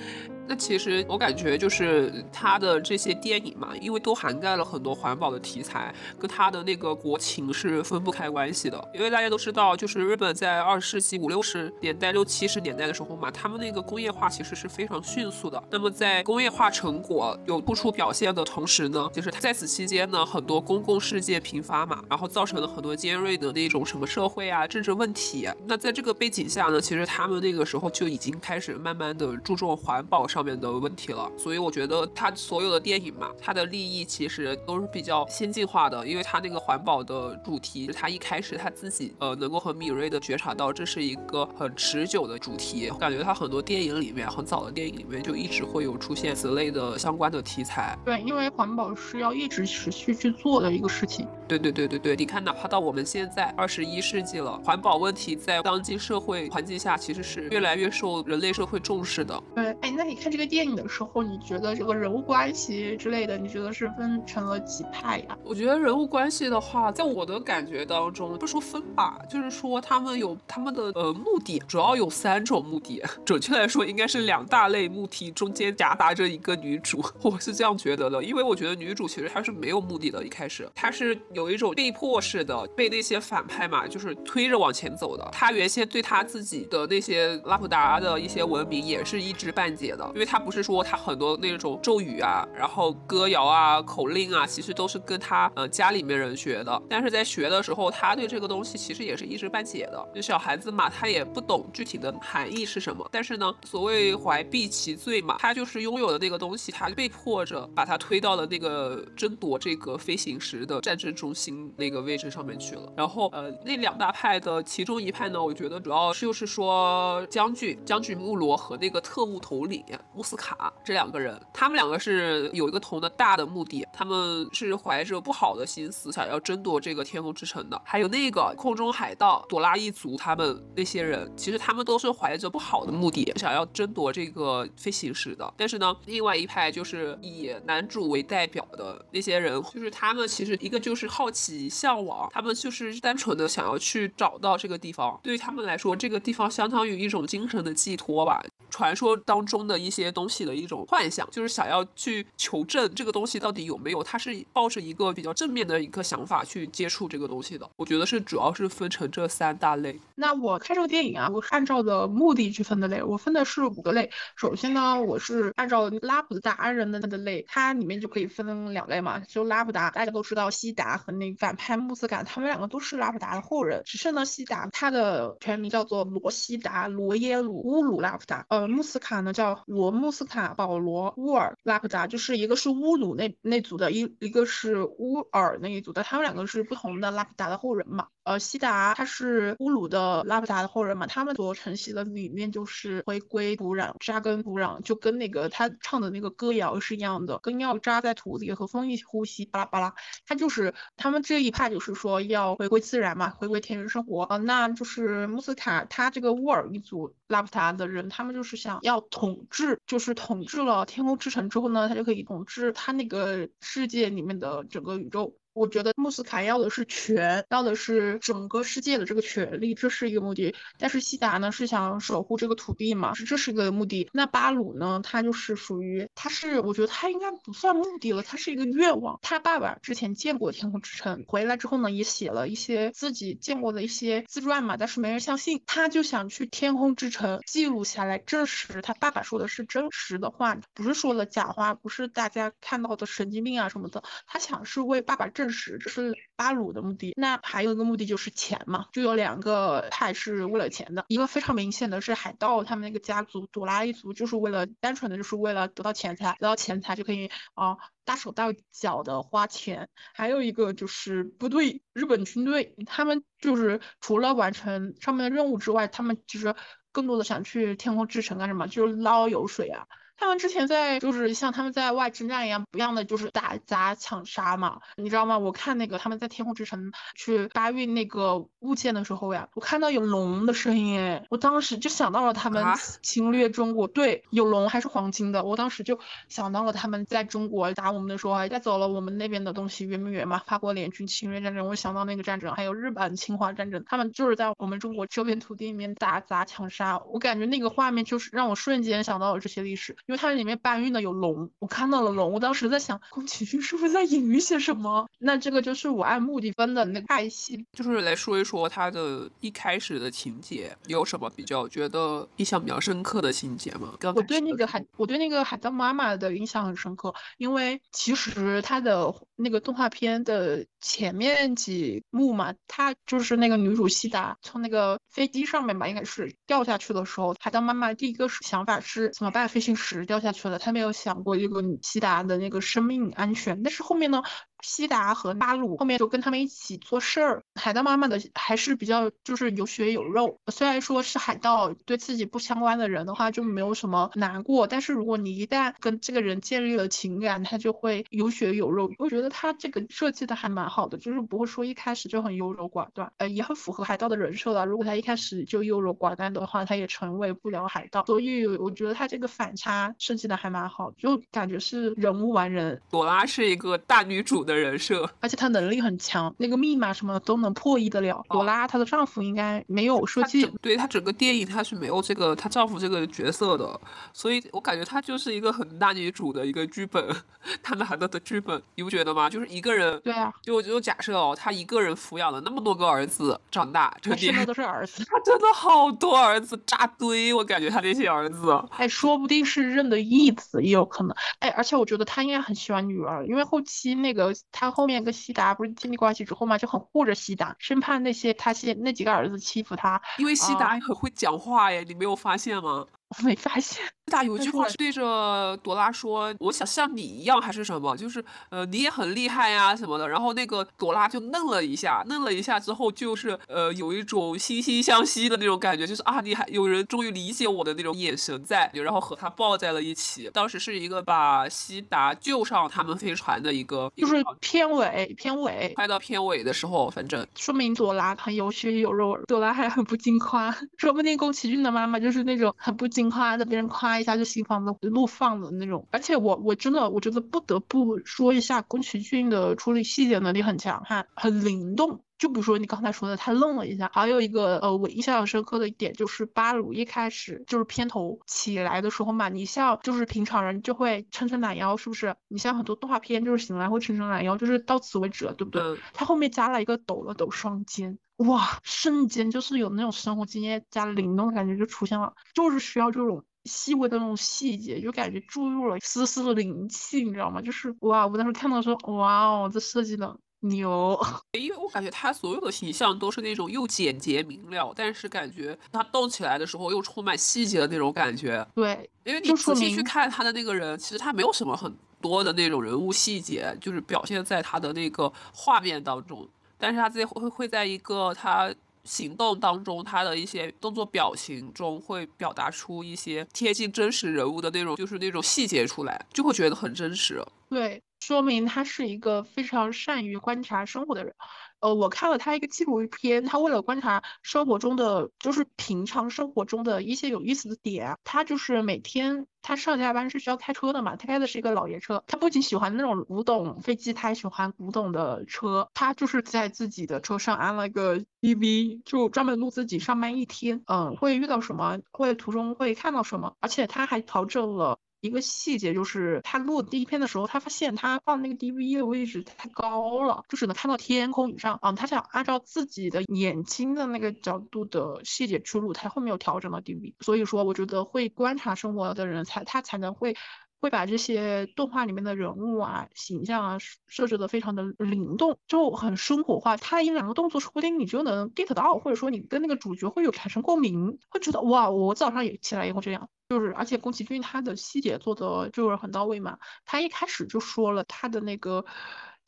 [0.50, 8.90] 那其实我感觉就是他的这些电影嘛，因为都涵盖了很多环保的题材，跟他的那个国情是分不开关系的。
[8.92, 15.62] 因为大家都知道，就是日本在二十世纪五六十年代、六七十年代的时候嘛，他们那个工业化其实是非常迅速的。
[15.70, 25.48] 那么在工业化成果有突出表现的同时呢，就是在此期间呢，很多公共事件频发嘛，然后造成了很多尖锐的那种什么社会啊、政治问题。
[25.68, 30.39] 那在这个背景下呢，其实他们那个时候就已经开始慢慢的注重环保上。
[30.40, 47.94] 上面的问题了，所以我觉得他所有的电影嘛，他的利益其实都是比较先进化的，因为他那个环保的主题，他一开始他自己呃能够很敏锐的觉察到这是一个很持久的主题，感觉他很多电影里面很早的电影里面就一直会有出现此类的相关的题材。
[48.02, 51.28] 对，因为环保是要一直持续去做的一个事情。
[51.46, 59.38] 对对对对对，你看哪怕到我们现在二十一世纪了，环保问题在当今社会环境下其实是越来越受人类社会重视的。
[59.54, 60.29] 对，哎，那你看。
[60.30, 65.36] 这个电影的时候，你觉得这个人物关系之类的，你觉得是分成了几派呀？
[65.44, 73.02] 我觉得人物关系的话，在我的感觉当中，不说分吧，就是说他们有他们的呃目的，主要有三种目的。
[73.24, 78.22] 准确来说，应该是两大类目的，中间夹杂着一个女主，我是这样觉得的。
[78.22, 85.28] 因为我觉得女主其实她是没有目的的，一开始她是有一种被迫式的被那些反派嘛，就是推着往前走的。
[85.32, 90.09] 她原先对她自己的那些拉普达的一些文明也是一知半解的。
[90.14, 96.80] 因为他不是说他很多那种咒语啊，然后歌谣啊、口令啊，其实都是跟他呃家里面人学的。
[96.88, 100.08] 但是在学的时候，他对这个东西其实也是一知半解的。
[100.14, 103.08] 就小孩子嘛，他也不懂具体的含义是什么。
[103.12, 112.92] 但是呢，所谓怀璧其罪嘛，他就是拥有的那个东西，他被迫着把他推到了那个争夺这个飞行石的战争中心那个位置上面去了。
[112.96, 119.84] 然后呃，那两大派的其中一派呢，我觉得主要就是说将军将军穆罗和那个特务头领。
[120.14, 127.80] 穆斯卡这两个人，他们两个是有一个同的大的目的，他们是怀着不好的心思想要争夺这个天空之城的。
[127.84, 135.52] 还有那个空中海盗朵拉一族，他们那些人其实他们都是怀着不好的目的想要争夺这个飞行石的。
[135.56, 145.18] 但是呢，另外一派就是以男主为代表的那些人，就是他们其实一个就是好奇向往，他们就是单纯的想要去找到这个地方。
[145.22, 148.42] 对于他们来说，这个地方相当于一种精神的寄托吧。
[148.70, 154.04] 传说当中的一一些东西的一种幻想，就是想要去求证这个东西到底有没有。
[154.04, 157.68] 他是抱着一个比较正面的一个想法去接触这个东西的。
[157.74, 159.98] 我觉得是主要是分成这三大类。
[160.14, 164.08] 那我看这个电影啊，我是按照的目的去分的类，我分的是五个类。
[164.36, 169.18] 首先呢，我是按照拉普达人的那个类，它里面就可以分两类嘛。
[169.28, 173.82] 就拉普达，大家都知道西达和那个反派穆斯感，他们两个都是拉普达的后人。
[173.84, 178.46] 只是呢，西达他的全名叫做罗西达罗耶鲁乌鲁拉普达。
[178.48, 178.70] 呃。
[178.70, 188.08] 穆斯卡呢叫罗罗穆斯卡保罗乌尔拉普达，就是一个是乌鲁那那组的，一一个是乌尔那一组的，他们两个是不同的拉普达的后人嘛。
[188.22, 199.94] 呃，西达他是乌鲁的拉普达的后人嘛，他们所承袭的理念就是回归土壤，扎根土壤，就跟那个他唱的那个歌谣是一样的，根要扎在土里，和风一起呼吸，巴拉巴拉。
[200.26, 204.36] 他就是他们这一派，就是说要回归自然嘛，回归田园生活啊。
[204.36, 215.36] 那就是穆斯卡他这个乌尔一族拉普达的人，他们就是想要统治就是统治了天空之城之后呢，他就可以统治他那个世界里面的整个宇宙。
[215.52, 220.54] 我觉得穆斯卡要的是权，要的是整个世界的这个权利，这是一个目的。
[220.78, 224.08] 但是西达呢是想守护这个土地嘛，是这是一个目的。
[224.12, 229.18] 那巴鲁呢，他就是属于，他是我觉得他应该不算目的了，他是一个愿望。
[229.22, 235.62] 他爸爸之前见过天空之城，回来之后呢，也写了一些自己见过的一些自传嘛，但是没人相信。
[235.66, 244.02] 他就想去天空之城记录下来，证实他爸爸说的是真实的话，不是说了假话，不是大家看到的神经病啊什么的。
[244.26, 245.50] 他想是为爸爸证。
[245.60, 247.12] 实，这是巴鲁的目的。
[247.16, 251.04] 那还有一个目的就是钱嘛，就有两个派是为了钱的。
[251.08, 259.88] 一个非常明显的是海盗他们那个家族朵拉一族，就是为了单纯的就是为了得到钱财，得到钱财就可以啊大手大脚的花钱。
[260.14, 266.54] 还有一个就是部队，日本军队，他们就是除了完成上面的任务之外，他们其实
[266.92, 268.66] 更多的想去天空之城干什么？
[268.68, 269.86] 就是捞油水啊。
[270.20, 275.38] 他们之前在就是像他们在外征战一样，不一样的就是打砸抢杀嘛，你知道吗？
[275.38, 282.62] 我看那个他们在天空之城去搬运那个物件的时候呀，我看到有龙的声音，哎，我当时就想到了他们
[283.00, 290.42] 侵略中国，对，有龙还是黄金的，我当时就想到了他们在中国打我们的时候还带走了我们那边的东西，圆明园嘛？
[290.46, 299.96] 法国联军侵略战争，我想到那个战争，还有日本侵华战争，他们就是在我们中国这片土地里面打砸抢杀，我感觉那个画面就是让我瞬间想到了这些历史。
[300.10, 305.08] 因为它里面搬运的有龙，我看到了龙，我当时在想，宫崎骏是不是在隐喻些什么？
[305.20, 313.94] 那这个就是我按目的分的那个派系，就是来说一说它的一开始的情节，有什么比较觉得印象比较深刻的情节吗？
[314.16, 329.48] 我对那个海，我对那个海盗妈妈的印象很深刻，因为其实它的那个动画片的前面几幕嘛，它就是那个女主西达从那个飞机上面吧，应该是掉下去的时候，海盗妈妈第一个想法是怎么办？
[329.48, 333.62] 飞行掉下去了，他没有想过这个西达的那个生命安全。
[333.62, 334.22] 但是后面呢？
[334.62, 337.42] 西达和巴鲁后面就跟他们一起做事儿。
[337.54, 344.66] 海盗妈妈的还是比较就是有血有肉，虽然说是海盗，对自己不相关的人的话就没有什么难过。
[344.66, 348.90] 但是如果你一旦跟这个人建立了情感，他就会有血有肉。
[348.98, 354.66] 我觉得他这个设计的还蛮好的，就是不会说一开始就很优柔寡断，呃，也很符合海盗的人设了。
[354.66, 358.04] 如果他一开始就优柔寡断的话，他也成为不了海盗。
[358.06, 362.80] 所以我觉得他这个反差设计的还蛮好，就感觉是人无完人。
[362.90, 364.44] 朵拉是一个大女主。
[364.50, 368.24] 的人设，而且她能力很强，那个密码什么的都能破译得了。
[368.28, 373.80] 朵拉她的丈夫应该没有设计，对她整个电影她是没有这个她丈夫这个角色的，
[374.12, 377.14] 所以我感觉她就是一个很大女主的一个剧本，
[377.62, 379.30] 她拿的的剧本，你不觉得吗？
[379.30, 394.34] 就是一个人，对啊，就就假设哦，她一个人抚养了那么多个儿子长大，这些都是儿子， 她真的好多儿子扎堆，我感觉她那些儿子，哎，说不定是认的义子也有可能，哎，而且我觉得她应该很喜欢女儿，因为后期那个。
[394.52, 400.00] 他后面跟西达不是亲密关系之后嘛，就很护着西达，生怕那些他些那几个儿子欺负他。
[400.18, 402.86] 因为西达很会讲话耶，你没有发现吗？
[403.18, 403.82] 我没发现。
[404.06, 407.96] 他有一句话是对着朵拉说：“我想像你一样，还是什么？
[407.96, 420.28] 就是呃，你也很厉害呀什么的。”然后那个朵拉就愣了一下，愣了一下之后，就是呃，有一种惺惺相惜的那种感觉，就是啊，你还有人终于理解我的那种眼神在，然后和他抱在了一起。
[420.32, 434.00] 当时是一个把西达救上他们飞船的一个，就是片尾，片尾拍到片尾的时候，反正说明朵拉很有血有肉，朵拉还很不经夸， 说不定宫崎骏的妈妈就是那种很不经夸的，别人夸。
[434.00, 442.00] 一下就心房子怒放的那种，而且我我真的我觉得不得不说一下宫崎骏的处理细节能力很强悍，很灵动。
[442.20, 443.90] 就比如说你刚才说的，他愣了一下。
[443.94, 452.14] 还有一个呃，我印象深刻的一点就是巴鲁一开始就是片头起来的时候嘛，你像就是平常人就会抻抻懒腰，是不是？
[452.28, 455.78] 你像很多动画片就是醒来会抻抻懒腰，就是到此为止了，对不对？
[455.94, 463.24] 他后面加了一个抖了抖双肩，哇，瞬间就是有那种生活经验加灵动的感觉就出现了，就是需要这种。
[463.46, 467.40] 细微的那种细节，就感觉注入了丝丝的灵气，你知道吗？
[467.40, 470.98] 就是哇，我当时看到说，哇哦，这设计的牛，
[471.32, 478.46] 因为我感觉他所有的形象都是那种又简洁明了，但是感觉他动起来的时候又充满细节的那种感觉。
[478.54, 488.52] 对，因为你仔细去看他的那个人，其实他没有什么很多的那种人物细节，就是表现在他的那个画面当中，但是他最后会会在一个他。
[488.82, 497.22] 行动当中，他的一些动作表情中会表达出一些贴近真实人物的那种，就是那种细节出来，就会觉得很真实。
[497.50, 501.14] 对，说明他是一个非常善于观察生活的人。
[501.60, 512.02] 呃，我看了他一个纪录片，他为了观察生活中的，就是平常生活中的一些有意思的点，他就是每天他上下班是需要开车的嘛，他开的是一个老爷车。
[512.06, 515.68] 他不仅喜欢那种古董飞机，他还喜欢古董的车。
[515.74, 524.78] 他就是在自己的车上安了一个 DV，就专门录自己上班一天，嗯，会遇到什么，会途中会看到什么，而且他还调整了。
[525.00, 531.58] 一个细节就是他录第一篇的时候，他发现他放那个 DV 的位置太高了，就只能看到天空以上。
[531.62, 536.94] 嗯，他想按照自己的眼睛的那个角度的细节去录，他后面又调整了 DV。
[537.00, 540.16] 所以说，我觉得会观察生活的人才，他才能会
[540.60, 546.56] 会把这些动画里面的人物啊、形象啊设置的非常的灵动，就很生活化。
[546.56, 553.08] 他一两个动作，说不定你就能 get 到，或者说你跟那个主角会有产生共鸣，会觉得哇，我早上也起来以后这样。
[553.28, 556.38] 就是，而且宫崎骏他的细节做的就是很到位嘛。
[556.64, 558.64] 他一开始就说了他的那个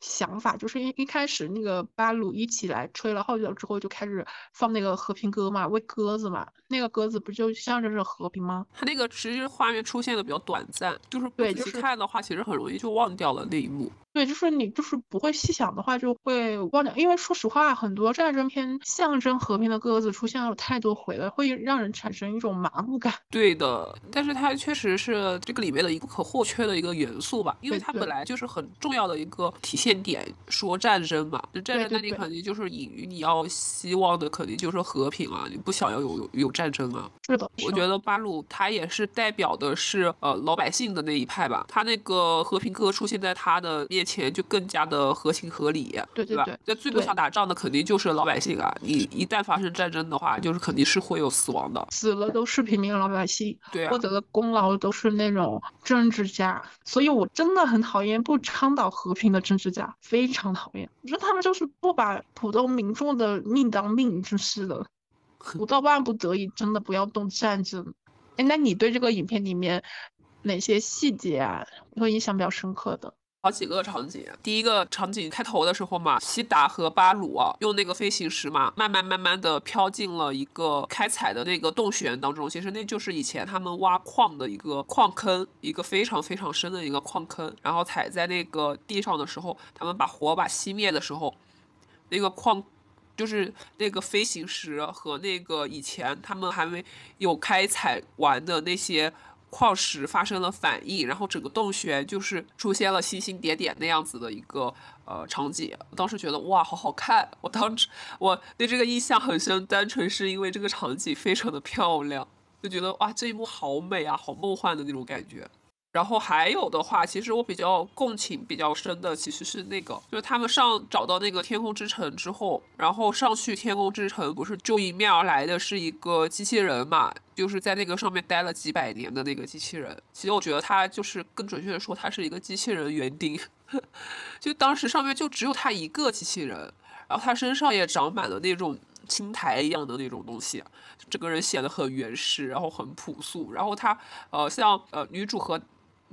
[0.03, 6.45] 想法，就是一一开始那个巴鲁一起来吹了号角之后，就开始放那个和平歌嘛，喂鸽子嘛。
[6.67, 8.65] 那个鸽子不就象征着和平吗？
[8.73, 13.91] 他那个其实画面出现的比较短暂，就是对，就是看的话，其实很容易就忘掉了那一幕。
[14.11, 16.95] 对，就是你就是不会细想的话，就会忘掉。
[16.95, 23.13] 因为说实话，很多战争片象征和平的鸽子出现了太多回了，会让人产生一种麻木感。
[23.29, 30.25] 对的，但是它确实是这个里面的一个不可或缺的一个元素吧，因为它本来就是很重要的一个体现点。
[30.47, 37.09] 说战争嘛，战争那你肯定就是隐喻你要希望的肯定就是和平啊，你不想要有有战争啊。
[37.25, 44.03] 是的，我觉得巴鲁他也是代表的是呃老百姓的那一派吧，他那个和平鸽出现在他的面。
[44.03, 48.75] 前就更加的合情合理，对对对，那最不想打仗的肯定就是老百姓啊！
[48.81, 64.85] 你一旦发生战争的话，就是肯定是会有死亡的，死了都是平民老百姓，对，获得的功劳都是那种政治家，所以我真的很讨厌不倡导和平的政治家，非常讨厌，我觉得他们就是不把普通民众的命当命，就是的，
[65.37, 67.93] 不到万不得已，真的不要动战争。
[68.37, 69.83] 哎，那你对这个影片里面
[70.41, 71.65] 哪些细节啊，
[71.95, 73.13] 会印象比较深刻的？
[73.45, 82.49] 好几个场景，第一个场景开头的时候嘛，西达和巴鲁啊用那个飞行石嘛，慢慢慢慢的飘进了一个开采的那个洞穴当中。
[82.49, 87.53] 其实那就是以前他们挖矿的一个矿坑，一个非常非常深的一个矿坑。
[87.61, 91.35] 然后踩在那个地上的时候，他们把火把熄灭的时候，
[92.07, 92.63] 那个矿
[93.17, 96.85] 就是那个飞行石和那个以前他们还没
[97.17, 99.11] 有开采完的那些。
[99.53, 104.73] 矿石发生了反应，然后整个洞穴就是出现了星星点点那样子的一个
[105.05, 105.71] 呃场景。
[105.95, 107.29] 当时觉得哇，好好看！
[107.39, 107.87] 我当时
[108.17, 112.27] 我对这个印象很深，单纯是因为这个场景非常的漂亮，
[112.63, 115.47] 就觉得哇，这一幕好美啊，好梦幻的那种感觉。
[115.93, 127.13] 然后还有的话，其实我比较共情比较深的，其实是那个，就是他们上找到那个天空之城之后，然后上去天空之城，不是就迎面而来的是一个机器人嘛？
[127.35, 129.95] 就是在那个上面待了几百年的那个机器人。
[130.11, 133.39] 其实我觉得他就是更准确的说，他是一个机器人园丁。
[134.41, 136.57] 就当时上面就只有他一个机器人，
[137.07, 138.75] 然后他身上也长满了那种
[139.07, 140.63] 青苔一样的那种东西，
[141.07, 143.51] 整个人显得很原始，然后很朴素。
[143.51, 143.95] 然后他
[144.31, 145.59] 呃，像呃女主和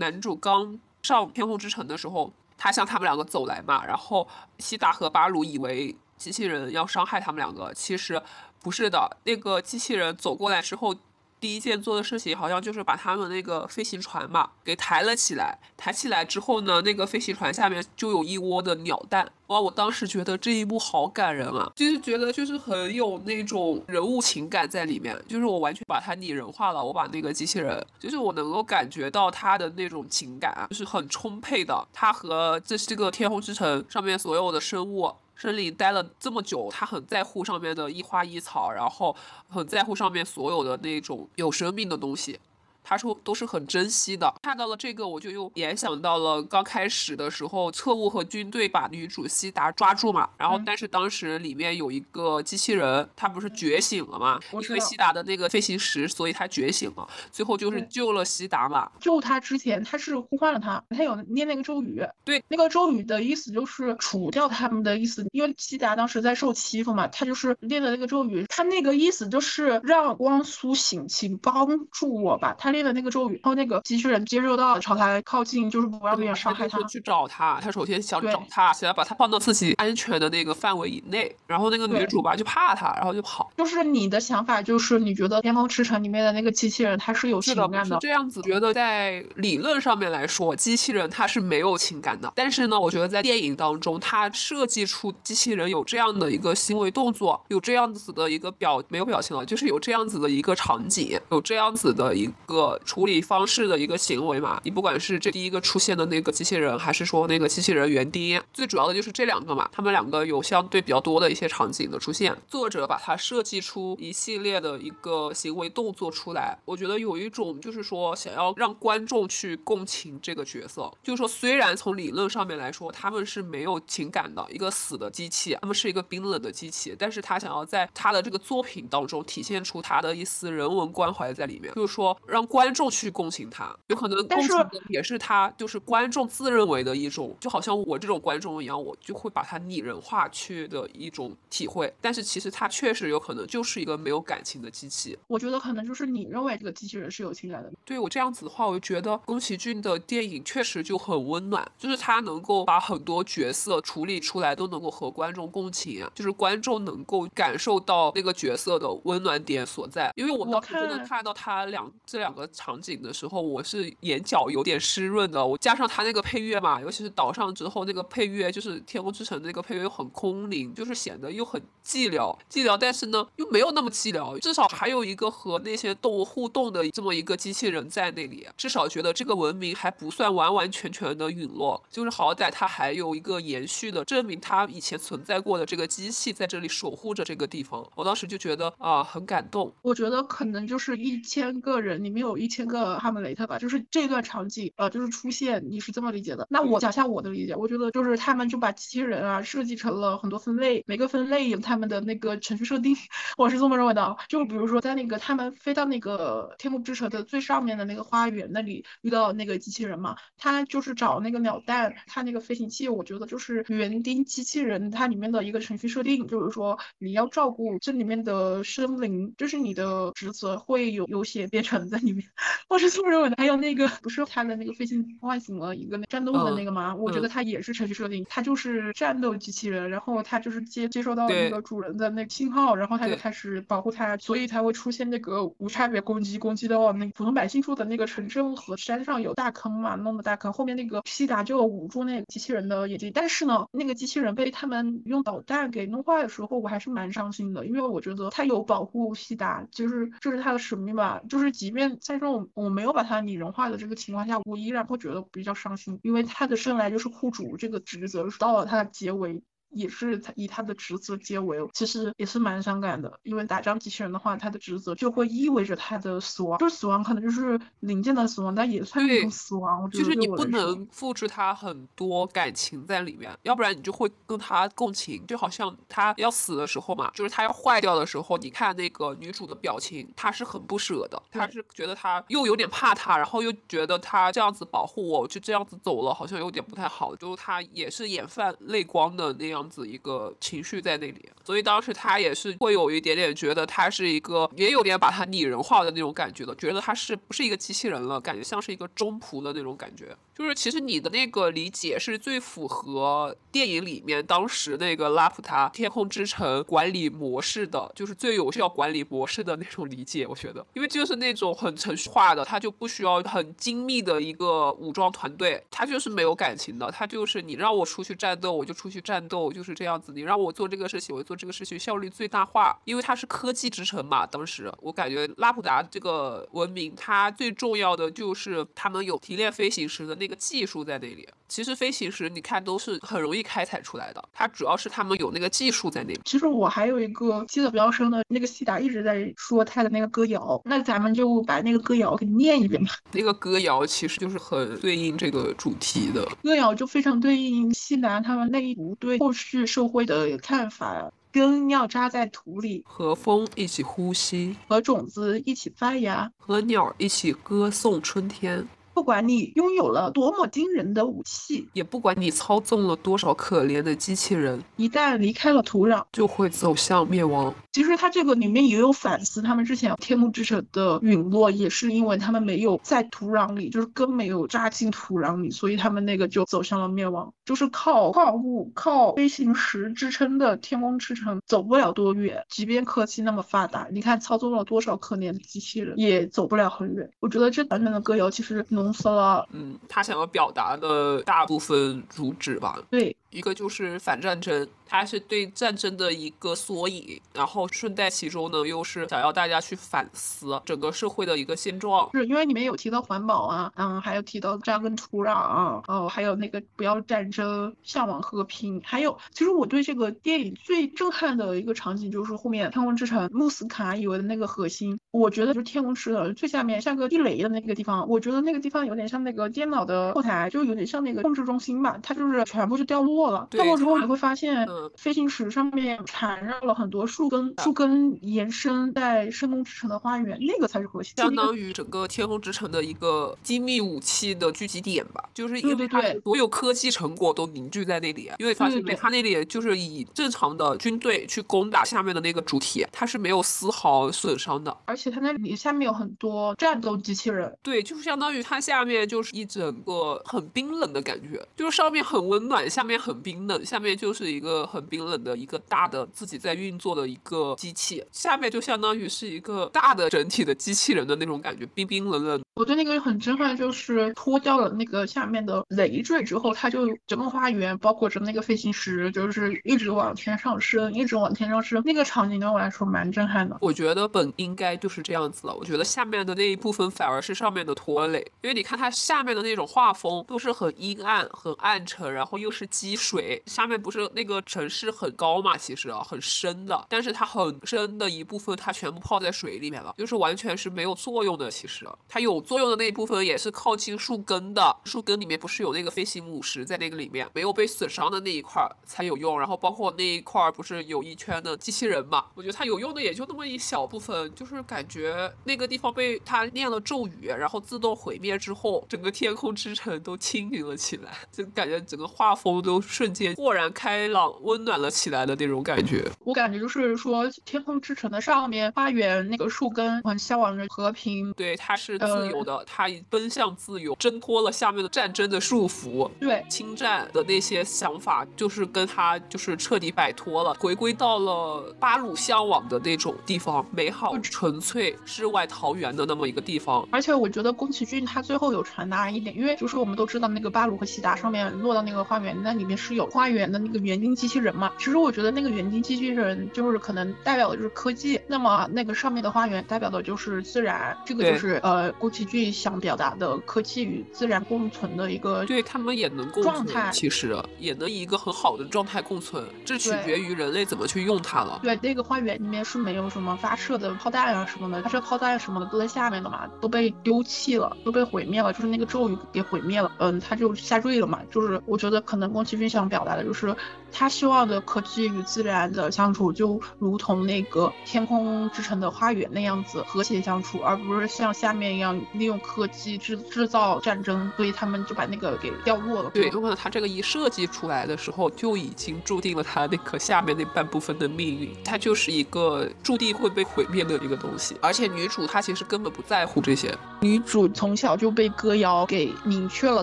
[0.00, 4.26] 男主刚上天空之城的时候，他向他们两个走来嘛，然后
[4.58, 8.20] 西达和巴鲁以为机器人要伤害他们两个，其实
[8.60, 9.18] 不是的。
[9.24, 10.96] 那个机器人走过来之后。
[11.40, 19.26] 第一件做的事情好像就是把他们那个飞行船嘛给抬了起来，抬起来之后呢，那个飞行船下面就有一窝的鸟蛋。
[19.46, 26.85] 哇，我当时觉得这一幕好感人啊，就是觉得就是很有那种人物情感在里面，就是我完全把它拟人化了。
[26.85, 31.88] 我把那个机器人，就是我能够感觉到他的那种情感，就是很充沛的。
[31.92, 35.12] 他和这是这个天空之城上面所有的生物。
[35.40, 39.16] 森林待了这么久，他很在乎上面的一花一草，然后
[39.48, 42.38] 很在乎上面所有的那种有生命的东西。
[42.82, 44.32] 他说都是很珍惜的。
[44.42, 54.38] 看到了这个，我就又联想到了刚开始的时候，特务和军队把女主西达抓住嘛，然后但是当时里面有一个机器人，他不是觉醒了嘛？
[54.52, 58.90] 因为西达的那个飞行石，所以他觉醒了，最后就是救了西达嘛。
[59.00, 62.02] 救他之前，他是呼唤了他，他有念那个咒语。
[62.24, 72.55] 对，那个咒语的意思就是除掉他们的意思，因为西达当时在受欺负嘛，他就是念的那个咒语，他那个意思就是让光苏醒，请帮助我吧。
[72.59, 76.80] 他念的那个咒语，然后那个机器人接受到朝他靠近，就是不让别人伤害他。
[76.90, 81.32] 去找他，他首先想找他，想要把他放到自己安全的那个范围以内。
[81.46, 83.52] 然后那个女主吧就怕他，然后就跑。
[83.56, 88.42] 就是你的想法，就是你觉得天空之城里面的那个机器人他是有情感的，是这样子。
[88.42, 92.32] 觉得在理论上面来说，机器人他是没有情感的。
[92.34, 104.61] 但是呢，我觉得在电影当中，他设计出机器人有这样的一个行为动作，有这样子的一个表没有表情了，就是有这样子的一个场景，有这样子的一个处理方式的一个行为嘛。
[104.64, 109.68] 你不管是这第一个出现的那个机器人，还是说那个机器人园丁，最主要的就是这两个嘛。
[109.72, 145.16] 他们两个有相对比较多的一些场景的出现，作者把它设计出一系列的一个行为动作出来，我觉得有一种就是说想要让观众去共情这个角色，就是说虽然从理论上面来说他们是没有情感的一个死的机器，他们是一个冰冷的机器，但是他想要在他的这个作品当中体现出他的一丝人文关怀在里面，就是说让观众去共情他，有可能共情的也是他就是观众自认为的一种，就好像我这种观众一样，我就会把它拟人化去的一种体会，但是其实他确实有可能就是一个没有感情的机器。
[145.28, 147.70] 我觉得可能就是你认为这个机器人是有情感的。
[147.84, 160.12] 对我这样子的话，我就觉得宫崎骏的电影确实就很温暖，就是他能够把很多角色处理出来，都能够和观众共情，就是观众能够感受到那个角色的温暖点所在。
[160.16, 165.45] 因为我当时真的看到他两这两个场景的时候，我是眼角有点湿润的。
[165.45, 187.86] 我加上他那个配乐嘛，尤其是岛上之后那个配乐，就是《天空之城》那个配乐又很空灵，就是显得又很寂寥，寂寥，但是呢又没有那么寂寥，至少还有一个和那些动物互动的这么一个机器人在那里，至少觉得这个文明还不算完完全全的陨落，就是好歹它还有一个延续的，证明它以前存在过的这个机器在这里守护着这个地方。
[187.95, 189.72] 我当时就觉得啊，很感动。
[189.82, 196.47] 我觉得可能就是一千个人里面有一千个哈姆雷特吧，就是这段场景，呃，就是出现，你是这么理解的？
[196.51, 202.97] 那我讲下我的理解，我觉得就是他们就把机器人啊设计成了很多分类，每个分类有他们的那个程序设定，
[203.37, 204.16] 我是这么认为的。
[204.28, 222.19] 就比如说在那个他们飞到那个天空之城的最上面的那个花园那里遇到那个机器人嘛，他就是找那个鸟蛋，他那个飞行器，我觉得就是园丁机器人它里面的一个程序设定，就是说你要照顾这里面的生灵，这是你的职责，会有有些变成在里面，
[222.68, 223.36] 我是这么认为的。
[223.38, 226.94] 还有那个不是他的那个飞行唤醒了一个战斗的那个吗？
[226.94, 259.40] 我觉得他也是程序设定，他就是战斗机器人，然后他就是接接收到那个主人的那个信号，然后他就开始保护他，所以才会出现那个无差别攻击，攻击到那普通百姓住的那个城镇和山上有大坑嘛，弄的大坑，后面那个西达就捂住那个机器人的眼睛，但是呢，那个机器人被他们用导弹给弄坏的时候，我还是蛮伤心的，因为我觉得他有保护西达，就是这是他的使命吧，就是即便但是，我我没有把它拟人化的这个情况下，我依然会觉得比较伤心，因为他的生来就是护主这个职责，到了他的结尾。
[259.70, 263.12] 也是他以他的职责结尾，其实也是蛮伤感的。
[263.22, 269.90] 因为打仗机器人的话，他的职责就会意味着他的死亡，就是死亡可能就是零件的死亡，但也算一种死亡。
[269.90, 275.24] 就是你不能复制他很多感情在里面，要不然你就会跟他共情。
[275.26, 287.14] 就好像他要死的时候嘛，就是他要坏掉的时候，你看那个女主的表情，她是很不舍的，她是觉得他又有点怕他，然后又觉得他这样子保护我，就这样子走了，好像有点不太好。
[287.14, 289.59] 就是他也是眼泛泪光的那样。
[289.61, 300.16] 样子一个情绪在那里，所以当时他也是会有一点点觉得他是一个，也有点把他拟人化的那种感觉的，觉得他是不是一个机器人了，感觉像是一个中仆的那种感觉。
[300.34, 310.26] 就是其实你的那个理解是最符合电影里面当时那个拉普塔天空之城管理模式的，就是最有效管理模式的那种理解。
[310.26, 319.49] 我觉得，因为就是那种很程序化的，他就不需要很精密的一个武装团队，他就是没有感情的，他就是你让我出去战斗，我就出去战斗。
[319.51, 324.24] 求就是这样子，你让我做这个事情，我做这个事情效率最大化，因为它是科技之城嘛。
[324.24, 331.28] 当时我感觉拉普达这个文明，它最重要的就是他们有提炼飞行石的那个技术在那里。
[331.48, 336.20] 其实飞行石你看都是很容易开采出来的，它主要是他们有那个技术在那里。
[336.24, 342.92] 其实我还有一个记得比较深的，那个西达一直在说他的那个歌谣，那咱们就把那个歌谣给念一遍吧。
[343.11, 351.11] 那个歌谣其实就是很对应这个主题的，歌谣就非常对应西达他们那一部对后续社会的看法。
[351.32, 358.66] 根要扎在土里，和风一起呼吸，和种子一起发芽，和鸟一起歌颂春天。
[359.01, 367.55] 不管你拥有了多么惊人的武器，也不管你操纵了多少可怜的机器人，一旦离开了土壤，就会走向灭亡。
[367.72, 377.32] 其实它这个里面也有反思，他们之前天幕之城的陨落，也是因为他们没有在土壤里，就是根没有扎进土壤里，所以他们那个就走向了灭亡。
[377.46, 387.11] 就是靠矿物、靠飞行石支撑的天空之城走不了多远，即便科技那么发达，你看操纵了多少可怜的机器人，也走不了很远。
[387.20, 388.89] 我觉得这版本的歌谣其实浓。
[389.11, 394.66] 了，嗯，他想要表达的大部分主旨吧，对，一个就是反战争。
[394.91, 402.11] 它是对战争的一个缩影，然后顺带其中呢，又是想要大家去反思整个社会的一个现状。
[402.12, 408.82] 是因为里面有提到环保啊，嗯，还有提到扎根土壤啊，哦，还有那个不要战争，向往和平。
[408.84, 423.47] 还有，其实我对这个电影最震撼的一个场景就是后面天空之城穆斯卡以为的那个核心，我觉得就是天空之城最下面像个地雷的那个地方，我觉得那个地方有点像那个电脑的后台，就有点像那个控制中心吧，它就是全部就掉落了。
[423.53, 424.66] 掉落之后你会发现。
[424.97, 435.28] 飞行石上面缠绕了很多树根，树根延伸在深空之城的花园，那个才是核心，相当于整个天空之城的一个精密武器的聚集点吧。
[435.35, 444.76] 就是因为它所有科技成果都凝聚在那里，因为发现没它那里就是以正常的军队去攻打下面的那个主体，它是没有丝毫损伤的。
[444.85, 454.68] 而且它那里下面有很多战斗机器人，对，就是相当于它下面就是一整个很冰冷的感觉，就是上面很温暖，下面很冰冷，下面就是一个。
[454.70, 462.40] 很冰冷的一个大的自己在运作的一个机器，下面就相当于是一个大的整体的机器人的那种感觉，冰冰冷冷。
[462.54, 471.82] 我对那个很震撼，就是脱掉了那个下面的累赘之后，它就整个花园，包括着那个飞行石，就是一直往天上升，一直往天上升。
[471.84, 473.56] 那个场景对我来说蛮震撼的。
[473.60, 475.54] 我觉得本应该就是这样子了。
[475.54, 491.50] 我觉得下面的那一部分反而是上面的拖累，因为你看它下面的那种画风都是很阴暗、很暗沉，然后又是积水，下面不是那个城市很高嘛，其实啊很深的，但是它很深的一部分它全部泡在水里面了，就是完全是没有作用的。
[491.50, 499.40] 其实它有作用的那一部分也是靠近树根的，树根里面不是有那个飞行母石在那个里面，没有被损伤的那一块才有用。
[499.40, 502.26] 然后包括那一块不是有一圈的机器人嘛？
[502.34, 514.90] 我觉得它有用的也就那么一小部分，就是感觉那个地方被它念了咒语，然后自动毁灭之后，整个天空之城都清明了起来，就感觉整个画风都瞬间豁然开朗，温暖了。
[514.90, 536.86] 起来的那种感觉，我感觉就是说，天空之城的上面花园那个树根很向往着和平，对，它是自由的，它奔向自由，挣脱了下面的战争的束缚，对，侵占的那些想法，就是跟他就是彻底摆脱了，回归到了巴鲁向往的那种地方，美好、纯粹、世外桃源的那么一个地方。
[536.90, 544.72] 而且我觉得宫崎骏他最后有传达一点，因为就是我们都知道那个巴鲁和西达上面落到那个花园，那里面是有花园的那个园丁机器人嘛。
[544.78, 561.61] 其实我觉得那个园丁机器人就是可能代表的就是科技，那么那个上面的花园代表的就是自然，这个就是呃宫崎骏想表达的科技与自然共存的一个，对他们也能共存，其实也能以一个很好的状态共存，这取决于人类怎么去用它了。
[561.62, 573.55] 对，那个花园里面是没有什么发射的炮弹啊什么的，发射炮弹什么的都在下面的嘛，都被丢弃了，都被毁灭了，就是那个咒语给毁灭了，嗯，它就下坠了嘛，就是我觉得可能宫崎骏想表达的就是
[573.93, 575.00] 他希望的科技。
[575.10, 586.10] 与自然的相处就如同那个天空之城的花园那样子和谐相处，而不是像下面一样利用科技制制造战争，所以他们就把那个给掉落了。
[586.10, 594.54] 对，有可能他这个一设计出来的时候就已经注定了他那个下面那半部分的命运，它就是一个注定会被毁灭的一个东西。
[594.60, 599.82] 而且女主她其实根本不在乎这些，女主从小就被歌谣给明确了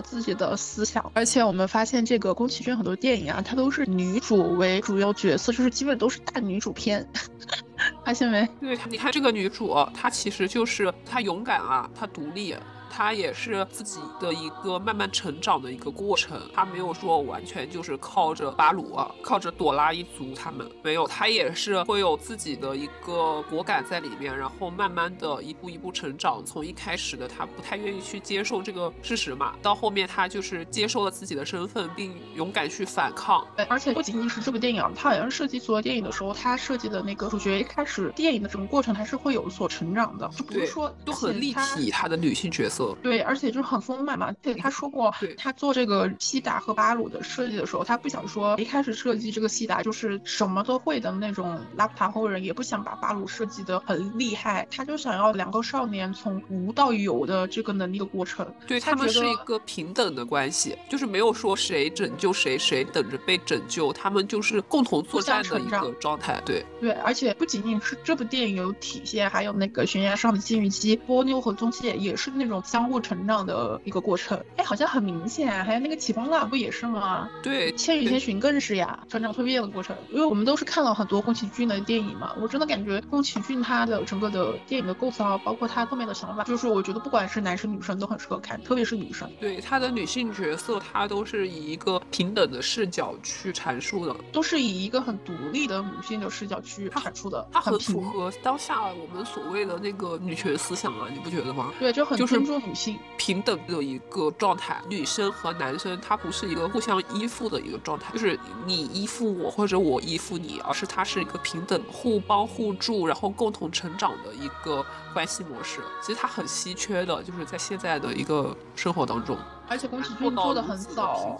[0.00, 1.10] 自己的思想。
[1.14, 5.08] 而且我们发现这个宫崎骏很多电影啊，它都是女主为主要。
[5.18, 7.04] 角色就是基本都是大女主片，
[8.04, 8.48] 发现没？
[8.60, 12.54] 对，你看这个女主，她其实就是她勇敢啊，她独立，
[12.98, 16.36] 她也是自己的一个慢慢成长的一个过程。
[16.52, 26.42] 他没有说完全就是靠着巴鲁啊，靠着朵拉一族他们，没有，他也是会有自己的一个果敢在里面，然后慢慢的一步一步成长。
[26.44, 33.46] 从一开始的他不太愿意去接受这个事实嘛，到后面他就是接受了自己的身份，并勇敢去反抗。
[33.68, 41.92] 而且不仅仅是这部电影，它好像设计所有电影的时候，它设计的那个主角一开始电影的整个过程，他是会有所成长的，就不是说都很立体。
[41.92, 44.32] 她的女性角色，对，而且就是很丰满嘛。
[44.42, 58.46] 对，他说过，他做这个西达和巴鲁的设计的时候，他不想说一开始设计这个西达就是什么都会的那种拉普塔后人，也不想把巴鲁设计的很厉害，他就想要两个少年从无到有的这个能力的过程。
[58.66, 66.40] 对他们是一个平等的关系，就是没有说谁拯救谁，谁等着被拯救，他们就是共同作战的一个状态。
[66.44, 74.38] 对对，而且不仅仅是这部电影有体现，还有那个悬崖上的金鱼姬波妞和宗介也是那种相互成长的一个过程。
[74.58, 77.30] 哎，好像很明显，啊还有那个起风了不也是吗？
[77.42, 79.96] 对，千与千寻更是呀，成长蜕变的过程。
[80.10, 89.26] 因为我们都是看了很多宫崎骏的电影嘛，我真的感觉宫崎骏他的整个的电影的构造，包括他后面的想法，就是我觉得不管是男生女生都很适合看，特别是女生。
[89.40, 101.72] 对他的女性角色，他都是以一个平等的视角去阐述的，都是以一个很独立的女性的视角去阐述的，他很符合当下我们所谓的那个女权思想啊，你不觉得吗？
[101.78, 115.80] 对，就很尊重女性平等的一个状态，女生和男生他不是一个互相依附的一个状态，就是你依附我或者我依附你，而是它是一个平等、互帮互助，然后共同成长的一个关系模式。
[116.02, 119.36] 其实它很稀缺的，就是在现在的一个生活当中。
[119.68, 121.38] 而且宫崎骏做的很早，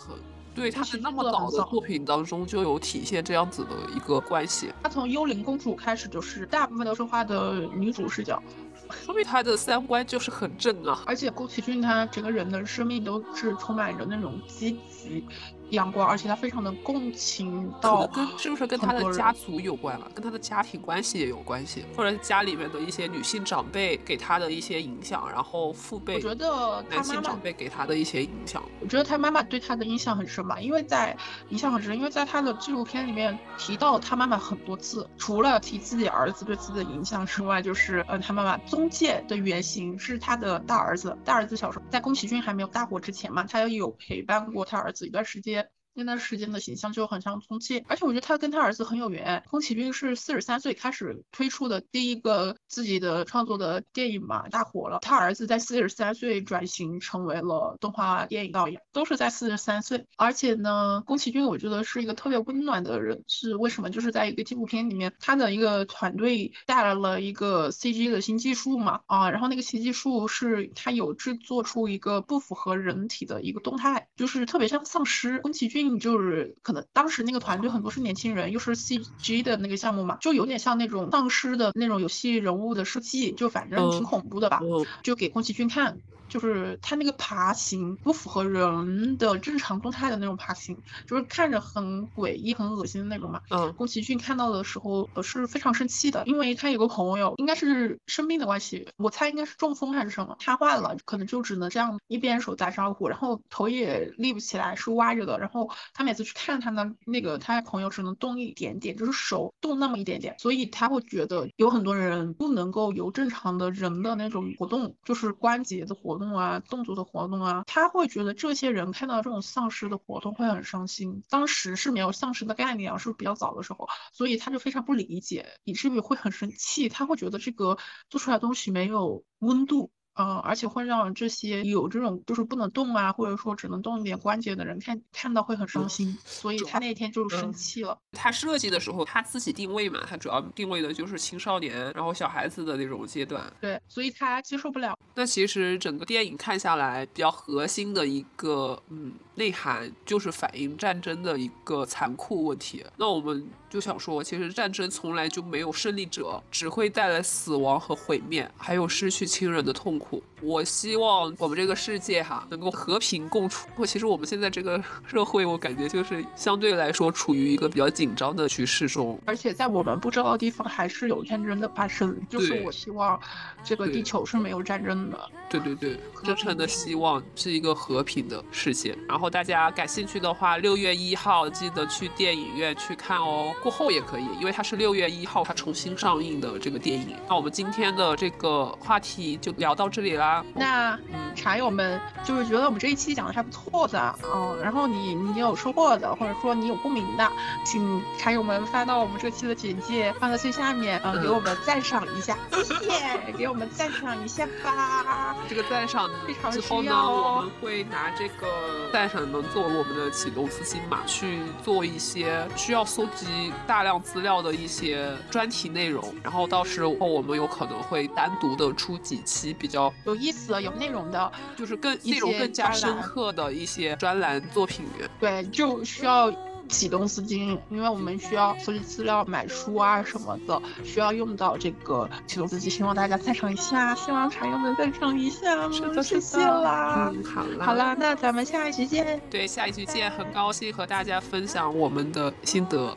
[0.55, 4.73] 对他是那么早的作品当中就有体现这样子的一个关系。
[4.83, 8.43] 他从幽灵公主开始就是大部分都是画的女主视角，
[8.91, 11.03] 说明他的三观就是很正啊。
[11.07, 15.27] 而且宫崎骏他整个人的生命都是充满着那种积极。
[15.71, 20.11] 阳光，而且他非常的共情到，跟是不是跟他的家族有关了？
[20.15, 28.63] 跟他的家庭关系也有关系，或者是家里面的一些女性长辈给他的一些影响，然后父辈，我觉得男性长辈给他的一些影响。
[28.81, 31.17] 我觉得他妈妈对他的印象很深吧，因为在
[31.51, 45.58] 影响很深，因为在他的纪录片里面提到他妈妈很多次，除了提自己儿子对自己的影响之外，就是呃他妈妈宗介的原型是他的大儿子，大儿子小时候在宫崎骏还没有大火之前嘛，他有陪伴过他儿子一段时间。
[45.99, 49.43] 那段时间的形象就很像宗介，而且我觉得他跟他儿子很有缘。
[49.51, 55.01] 宫崎骏是四十三岁开始推出的第一个自己的创作的电影嘛，大火了。
[55.03, 60.07] 他儿子在四十三岁转型成为了动画电影导演，都是在四十三岁。
[60.17, 63.91] 而且呢，宫崎骏我觉得是一个特别温暖的人，是为什么？
[63.91, 75.41] 就是在一个纪录片里面，他的一个团队带来了一个 CG 的新技术嘛，啊，然后那个新技术是他有制作出一个不符合人体的一个动态，就是特别像丧尸。
[75.41, 75.88] 宫崎骏。
[75.97, 84.61] 就是可能当时那个团队很多是年轻人，又是 CG 的那个项目嘛，就有点像那种丧尸的那种游戏人物的设计，就反正挺恐怖的吧，
[85.03, 85.97] 就给宫崎骏看。
[86.29, 90.77] 就是他那个爬行不符合人的正常动态的那种爬行，
[91.07, 93.41] 就是看着很诡异、很恶心的那种嘛。
[93.51, 105.39] 嗯，宫崎骏看到的时候是非常生气的，因为他有个朋友应该是生病的关系，我猜应该是中风还是什么，瘫痪了，可能就只能这样一边手打招呼，然后头也立不起来，是歪着的。
[105.39, 116.18] 然后他每次去看他的那个他朋友只能动一点点，就是手动那么一点点，所以他会觉得有很多人不能够有正常的人的那种活动，就是关节的活。
[116.19, 121.23] 动啊，动作的活动啊，他会觉得这些人看到这种丧尸的活动会很伤心。
[121.31, 126.89] 当时是没有丧尸的概念啊，是比较早的时候，所以他就非常不理解，以至于会很生气。
[126.89, 127.79] 他会觉得这个
[128.11, 129.91] 做出来的东西没有温度。
[130.19, 137.97] 嗯，而且会让这些有这种就是不能动啊，或者说只能动一点关节的人看看到会很伤心，所以他那天就生气了。
[138.13, 143.51] 他设计的时候，他自己定位嘛，他主要定位的就是青少年，然后小孩子的那种阶段。
[143.61, 144.99] 对，所以他接受不了。
[145.15, 152.85] 那其实整个电影看下来，比较核心的一个嗯内涵，就是反映战争的一个残酷问题。
[152.97, 160.23] 那我们就想说，其实战争从来就没有胜利者，只会带来死亡和毁灭，还有失去亲人的痛苦。
[160.41, 163.67] 我希望我们这个世界哈能够和平共处。
[163.69, 172.17] 不过其实我们现在这个社会，我感觉就是相对来说处于一个比较紧张的局势中，而且在我们不知道的地方还是有战争的发生。
[172.29, 173.19] 就是我希望
[173.65, 175.19] 这个地球是没有战争的。
[175.51, 178.97] 对对对，真诚的希望是一个和平的世界。
[179.09, 183.53] 然后大家感兴趣的话，六月一号记得去电影院去看哦。
[183.63, 187.17] 过后也可以，因为它是六月一号它重新上映的这个电影。
[187.29, 190.28] 那我们今天的这个话题就聊到这里啦。
[190.29, 190.99] 啦，那
[191.35, 197.31] 茶友们就是觉得我们这一期讲的还不错的，嗯，然后你你有收获的，或者说你有共鸣的，
[197.65, 205.35] 请茶友们发到我们这期的简介放在最下面，嗯，给我们赞赏一下，谢谢，给我们赞赏一下吧。
[205.49, 208.47] 这个赞赏非常之后呢，需要哦我们会拿这个
[208.93, 224.85] 赞赏能作为我们的启动资金嘛，去做一些需要搜集大量资料的一些专题内容，然后到时候我们有可能会单独的出几期比较有意思的、有内容的，就是更一内容些更加深刻的一些专栏作品。
[225.21, 226.33] 对，就需要
[226.69, 237.11] 启动资金，因为我们需要搜集资料、买书啊什么的，需要用到这个启动资金，希望大家赞赏一下，希望茶友们赞赏一下，是的，谢谢啦。
[237.15, 239.19] 嗯，好啦，好啦，那咱们下一期见。
[239.31, 242.95] 对，下一期见，很高兴和大家分享我们的心得、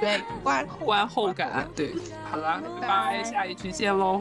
[0.00, 1.68] 对，观观后感。
[1.76, 1.94] 对，
[2.28, 4.20] 好啦，拜拜拜，下一期见喽。